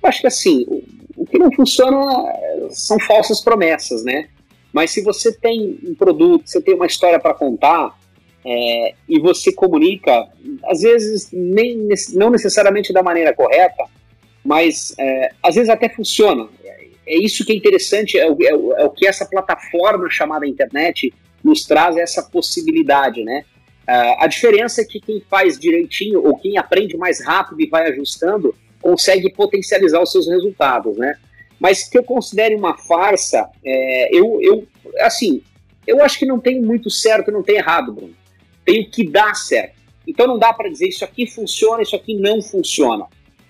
[0.02, 0.84] Eu acho que assim, o,
[1.18, 2.00] o que não funciona
[2.70, 4.30] são falsas promessas, né?
[4.72, 7.98] Mas se você tem um produto, você tem uma história para contar
[8.46, 10.28] é, e você comunica,
[10.66, 13.84] às vezes nem não necessariamente da maneira correta,
[14.44, 16.48] mas é, às vezes até funciona.
[17.06, 21.14] É isso que é interessante, é o, é o, é que essa plataforma chamada internet
[21.44, 23.44] nos traz essa possibilidade, né?
[23.88, 27.90] Uh, a diferença é que quem faz direitinho ou quem aprende mais rápido e vai
[27.90, 31.18] ajustando consegue potencializar os seus resultados, né?
[31.60, 34.68] Mas que eu considere uma farsa, é, eu, eu,
[35.00, 35.42] assim,
[35.86, 38.16] eu acho que não tem muito certo, não tem errado, Bruno.
[38.64, 39.80] Tem o que dá certo.
[40.08, 43.06] Então não dá para dizer isso aqui funciona, isso aqui não funciona.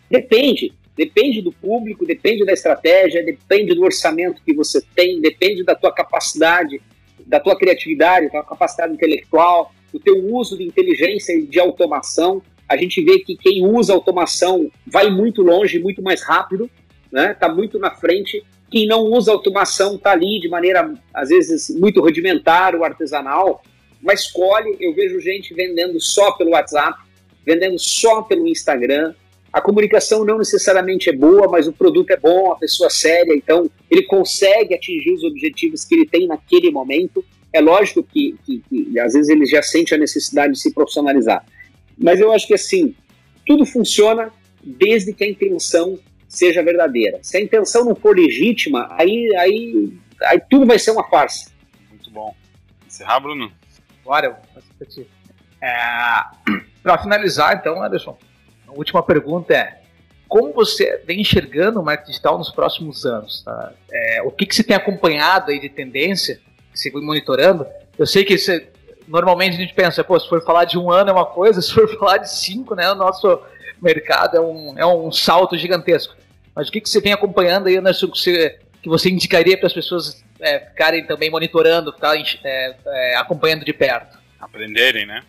[0.10, 0.74] Depende.
[0.96, 5.94] Depende do público, depende da estratégia, depende do orçamento que você tem, depende da tua
[5.94, 6.82] capacidade,
[7.26, 12.42] da tua criatividade, da tua capacidade intelectual, o teu uso de inteligência e de automação.
[12.68, 16.70] A gente vê que quem usa automação vai muito longe, muito mais rápido,
[17.12, 17.32] né?
[17.32, 18.44] Está muito na frente.
[18.70, 23.64] Quem não usa automação está ali de maneira, às vezes, muito rudimentar ou artesanal,
[24.02, 24.78] mas escolhe.
[24.80, 27.00] Eu vejo gente vendendo só pelo WhatsApp,
[27.46, 29.14] vendendo só pelo Instagram.
[29.52, 33.34] A comunicação não necessariamente é boa, mas o produto é bom, a pessoa é séria,
[33.34, 37.26] então ele consegue atingir os objetivos que ele tem naquele momento.
[37.52, 41.44] É lógico que, que, que às vezes ele já sente a necessidade de se profissionalizar.
[41.98, 42.94] Mas eu acho que assim,
[43.46, 44.32] tudo funciona
[44.64, 45.98] desde que a intenção
[46.30, 47.20] seja verdadeira.
[47.24, 51.52] Se a intenção não for legítima, aí, aí, aí tudo vai ser uma farsa.
[51.90, 52.34] Muito bom.
[52.88, 53.52] Encerrar, Bruno?
[54.06, 55.06] Bora, eu faço
[55.62, 56.24] é,
[56.82, 58.18] Para finalizar, então, Anderson,
[58.68, 59.82] a última pergunta é:
[60.28, 63.44] como você vem enxergando o marketing digital nos próximos anos?
[63.44, 63.74] Tá?
[63.92, 66.40] É, o que, que você tem acompanhado aí de tendência,
[66.72, 67.66] que você vem monitorando?
[67.98, 68.70] Eu sei que você,
[69.08, 71.74] normalmente a gente pensa, pô, se for falar de um ano é uma coisa, se
[71.74, 73.42] for falar de cinco, né, o nosso
[73.82, 76.16] mercado é um, é um salto gigantesco.
[76.56, 79.68] Mas o que, que você vem acompanhando aí, Anderson, que você, que você indicaria para
[79.68, 84.18] as pessoas é, ficarem também monitorando, ficarem é, é, acompanhando de perto?
[84.40, 85.24] Aprenderem, né?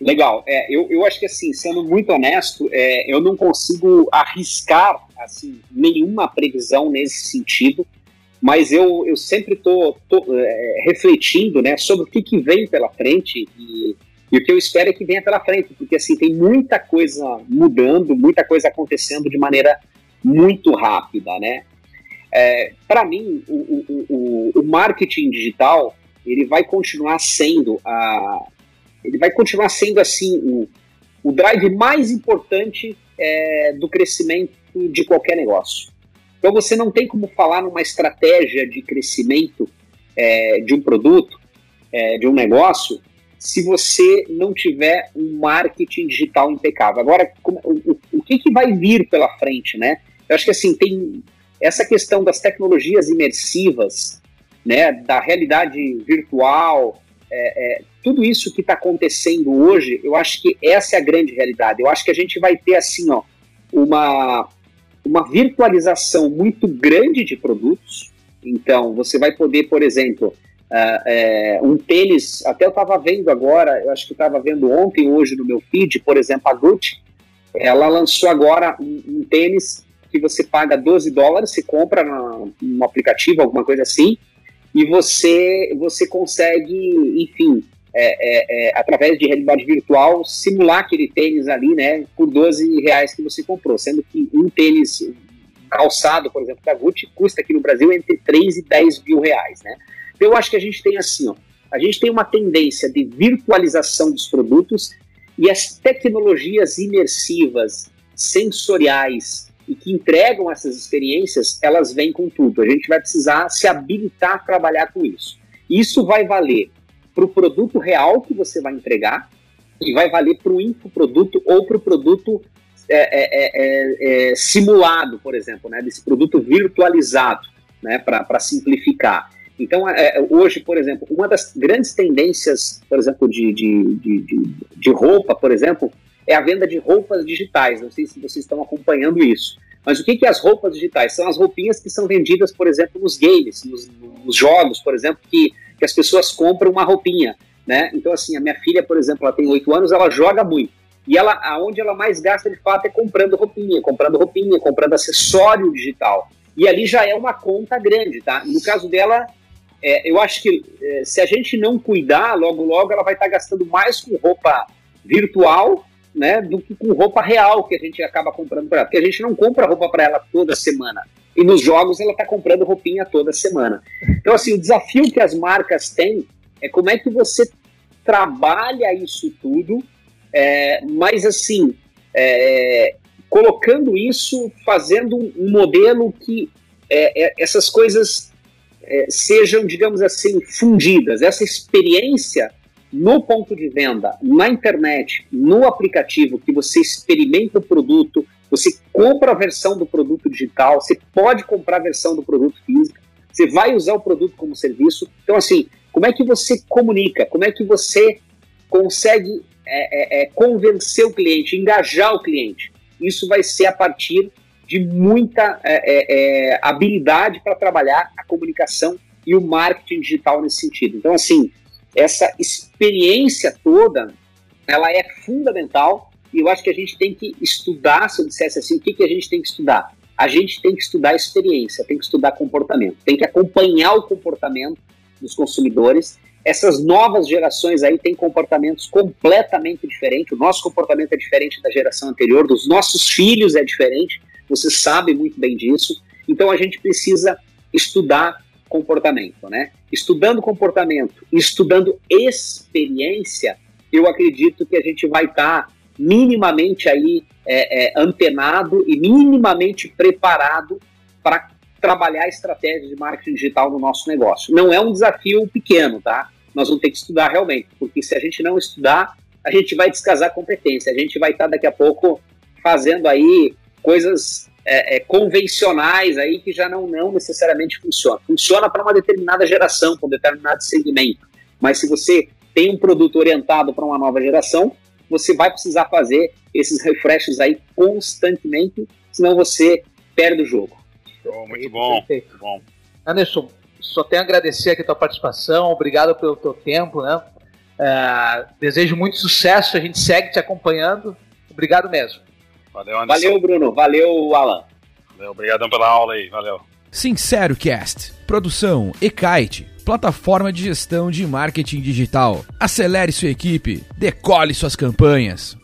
[0.00, 0.42] Legal.
[0.48, 5.60] É, eu, eu acho que, assim, sendo muito honesto, é, eu não consigo arriscar assim,
[5.70, 7.86] nenhuma previsão nesse sentido,
[8.40, 9.98] mas eu, eu sempre estou
[10.30, 13.94] é, refletindo né, sobre o que, que vem pela frente e,
[14.30, 17.24] e, o que eu espero é que venha pela frente, porque assim, tem muita coisa
[17.48, 19.78] mudando, muita coisa acontecendo de maneira
[20.22, 21.38] muito rápida.
[21.38, 21.64] Né?
[22.32, 28.46] É, Para mim, o, o, o, o marketing digital ele vai continuar sendo a,
[29.04, 30.68] ele vai continuar sendo assim o,
[31.22, 35.90] o drive mais importante é, do crescimento de qualquer negócio.
[36.38, 39.68] Então você não tem como falar numa estratégia de crescimento
[40.16, 41.38] é, de um produto,
[41.92, 43.00] é, de um negócio,
[43.40, 47.00] se você não tiver um marketing digital impecável.
[47.00, 49.96] Agora, o, o que, que vai vir pela frente, né?
[50.28, 51.24] Eu acho que assim tem
[51.58, 54.20] essa questão das tecnologias imersivas,
[54.64, 60.58] né, da realidade virtual, é, é, tudo isso que está acontecendo hoje, eu acho que
[60.62, 61.80] essa é a grande realidade.
[61.80, 63.22] Eu acho que a gente vai ter assim, ó,
[63.72, 64.48] uma,
[65.02, 68.12] uma virtualização muito grande de produtos.
[68.44, 70.34] Então, você vai poder, por exemplo,
[70.70, 75.10] uh, é, um tênis, até eu estava vendo agora, eu acho que estava vendo ontem,
[75.10, 77.00] hoje no meu feed, por exemplo, a Gucci,
[77.54, 82.04] ela lançou agora um, um tênis que você paga 12 dólares, você compra
[82.60, 84.16] no aplicativo, alguma coisa assim,
[84.74, 91.48] e você, você consegue, enfim, é, é, é, através de realidade virtual, simular aquele tênis
[91.48, 95.10] ali, né, por 12 reais que você comprou, sendo que um tênis
[95.68, 99.60] calçado, por exemplo, da Gucci, custa aqui no Brasil entre 3 e 10 mil reais,
[99.62, 99.76] né.
[100.20, 101.34] Eu acho que a gente tem assim, ó,
[101.72, 104.94] a gente tem uma tendência de virtualização dos produtos
[105.38, 112.60] e as tecnologias imersivas, sensoriais, e que entregam essas experiências, elas vêm com tudo.
[112.60, 115.38] A gente vai precisar se habilitar a trabalhar com isso.
[115.68, 116.70] Isso vai valer
[117.14, 119.30] para o produto real que você vai entregar
[119.80, 122.42] e vai valer para o infoproduto ou para o produto
[122.88, 127.46] é é, é, é, é, simulado, por exemplo, né, desse produto virtualizado,
[127.80, 129.30] né, para simplificar.
[129.60, 134.90] Então, é, hoje, por exemplo, uma das grandes tendências, por exemplo, de, de, de, de
[134.90, 135.92] roupa, por exemplo,
[136.26, 137.82] é a venda de roupas digitais.
[137.82, 139.58] Não sei se vocês estão acompanhando isso.
[139.84, 141.14] Mas o que, que é as roupas digitais?
[141.14, 143.90] São as roupinhas que são vendidas, por exemplo, nos games, nos,
[144.24, 147.36] nos jogos, por exemplo, que, que as pessoas compram uma roupinha.
[147.66, 147.90] Né?
[147.92, 150.72] Então, assim, a minha filha, por exemplo, ela tem oito anos, ela joga muito.
[151.06, 155.70] E ela, aonde ela mais gasta de fato é comprando roupinha, comprando roupinha, comprando acessório
[155.72, 156.30] digital.
[156.56, 158.42] E ali já é uma conta grande, tá?
[158.44, 159.26] No caso dela,
[159.82, 163.26] é, eu acho que é, se a gente não cuidar, logo logo ela vai estar
[163.26, 164.66] tá gastando mais com roupa
[165.04, 168.86] virtual né, do que com roupa real que a gente acaba comprando para ela.
[168.86, 171.02] Porque a gente não compra roupa para ela toda semana.
[171.36, 173.82] E nos jogos ela está comprando roupinha toda semana.
[174.08, 176.26] Então, assim, o desafio que as marcas têm
[176.60, 177.48] é como é que você
[178.04, 179.82] trabalha isso tudo,
[180.32, 181.74] é, mas assim,
[182.14, 182.96] é,
[183.28, 186.50] colocando isso, fazendo um modelo que
[186.88, 188.29] é, é essas coisas
[188.90, 191.22] é, sejam, digamos assim, fundidas.
[191.22, 192.52] Essa experiência
[192.92, 199.30] no ponto de venda, na internet, no aplicativo, que você experimenta o produto, você compra
[199.30, 202.98] a versão do produto digital, você pode comprar a versão do produto físico,
[203.32, 205.08] você vai usar o produto como serviço.
[205.22, 207.24] Então, assim, como é que você comunica?
[207.26, 208.18] Como é que você
[208.68, 212.72] consegue é, é, é, convencer o cliente, engajar o cliente?
[213.00, 214.32] Isso vai ser a partir
[214.70, 218.96] de muita é, é, é, habilidade para trabalhar a comunicação
[219.26, 220.96] e o marketing digital nesse sentido.
[220.96, 221.50] Então, assim,
[221.94, 224.14] essa experiência toda,
[224.68, 228.60] ela é fundamental e eu acho que a gente tem que estudar, se eu dissesse
[228.60, 229.92] assim, o que, que a gente tem que estudar?
[230.16, 234.78] A gente tem que estudar experiência, tem que estudar comportamento, tem que acompanhar o comportamento
[235.20, 236.16] dos consumidores.
[236.44, 240.32] Essas novas gerações aí têm comportamentos completamente diferentes.
[240.32, 244.22] O nosso comportamento é diferente da geração anterior, dos nossos filhos é diferente.
[244.48, 246.02] Você sabe muito bem disso.
[246.26, 247.38] Então a gente precisa
[247.72, 249.72] estudar comportamento, né?
[249.92, 253.58] Estudando comportamento, estudando experiência,
[253.92, 259.88] eu acredito que a gente vai estar tá minimamente aí é, é, antenado e minimamente
[259.88, 260.80] preparado
[261.22, 261.50] para
[261.80, 264.54] trabalhar estratégias de marketing digital no nosso negócio.
[264.54, 266.28] Não é um desafio pequeno, tá?
[266.54, 269.90] Nós vamos ter que estudar realmente, porque se a gente não estudar, a gente vai
[269.90, 272.20] descasar competência, a gente vai estar daqui a pouco
[272.62, 278.20] fazendo aí coisas é, é, convencionais aí que já não, não necessariamente funcionam.
[278.26, 281.26] Funciona para uma determinada geração, para um determinado segmento,
[281.60, 284.76] mas se você tem um produto orientado para uma nova geração,
[285.08, 289.82] você vai precisar fazer esses refreshes aí constantemente, senão você
[290.14, 290.79] perde o jogo.
[291.24, 292.60] Oh, muito bom, muito bom.
[293.06, 293.48] Anderson,
[293.80, 297.16] só tenho a agradecer aqui a tua participação, obrigado pelo teu tempo, né?
[297.16, 301.16] Uh, desejo muito sucesso, a gente segue te acompanhando.
[301.50, 302.20] Obrigado mesmo.
[302.72, 303.22] Valeu, Anderson.
[303.22, 303.72] Valeu, Bruno.
[303.72, 304.64] Valeu, Alan.
[305.16, 306.28] Valeu, obrigadão pela aula aí.
[306.28, 306.60] Valeu.
[306.90, 308.12] Sincero Cast.
[308.26, 312.44] Produção Ekite plataforma de gestão de marketing digital.
[312.60, 315.56] Acelere sua equipe, decole suas campanhas.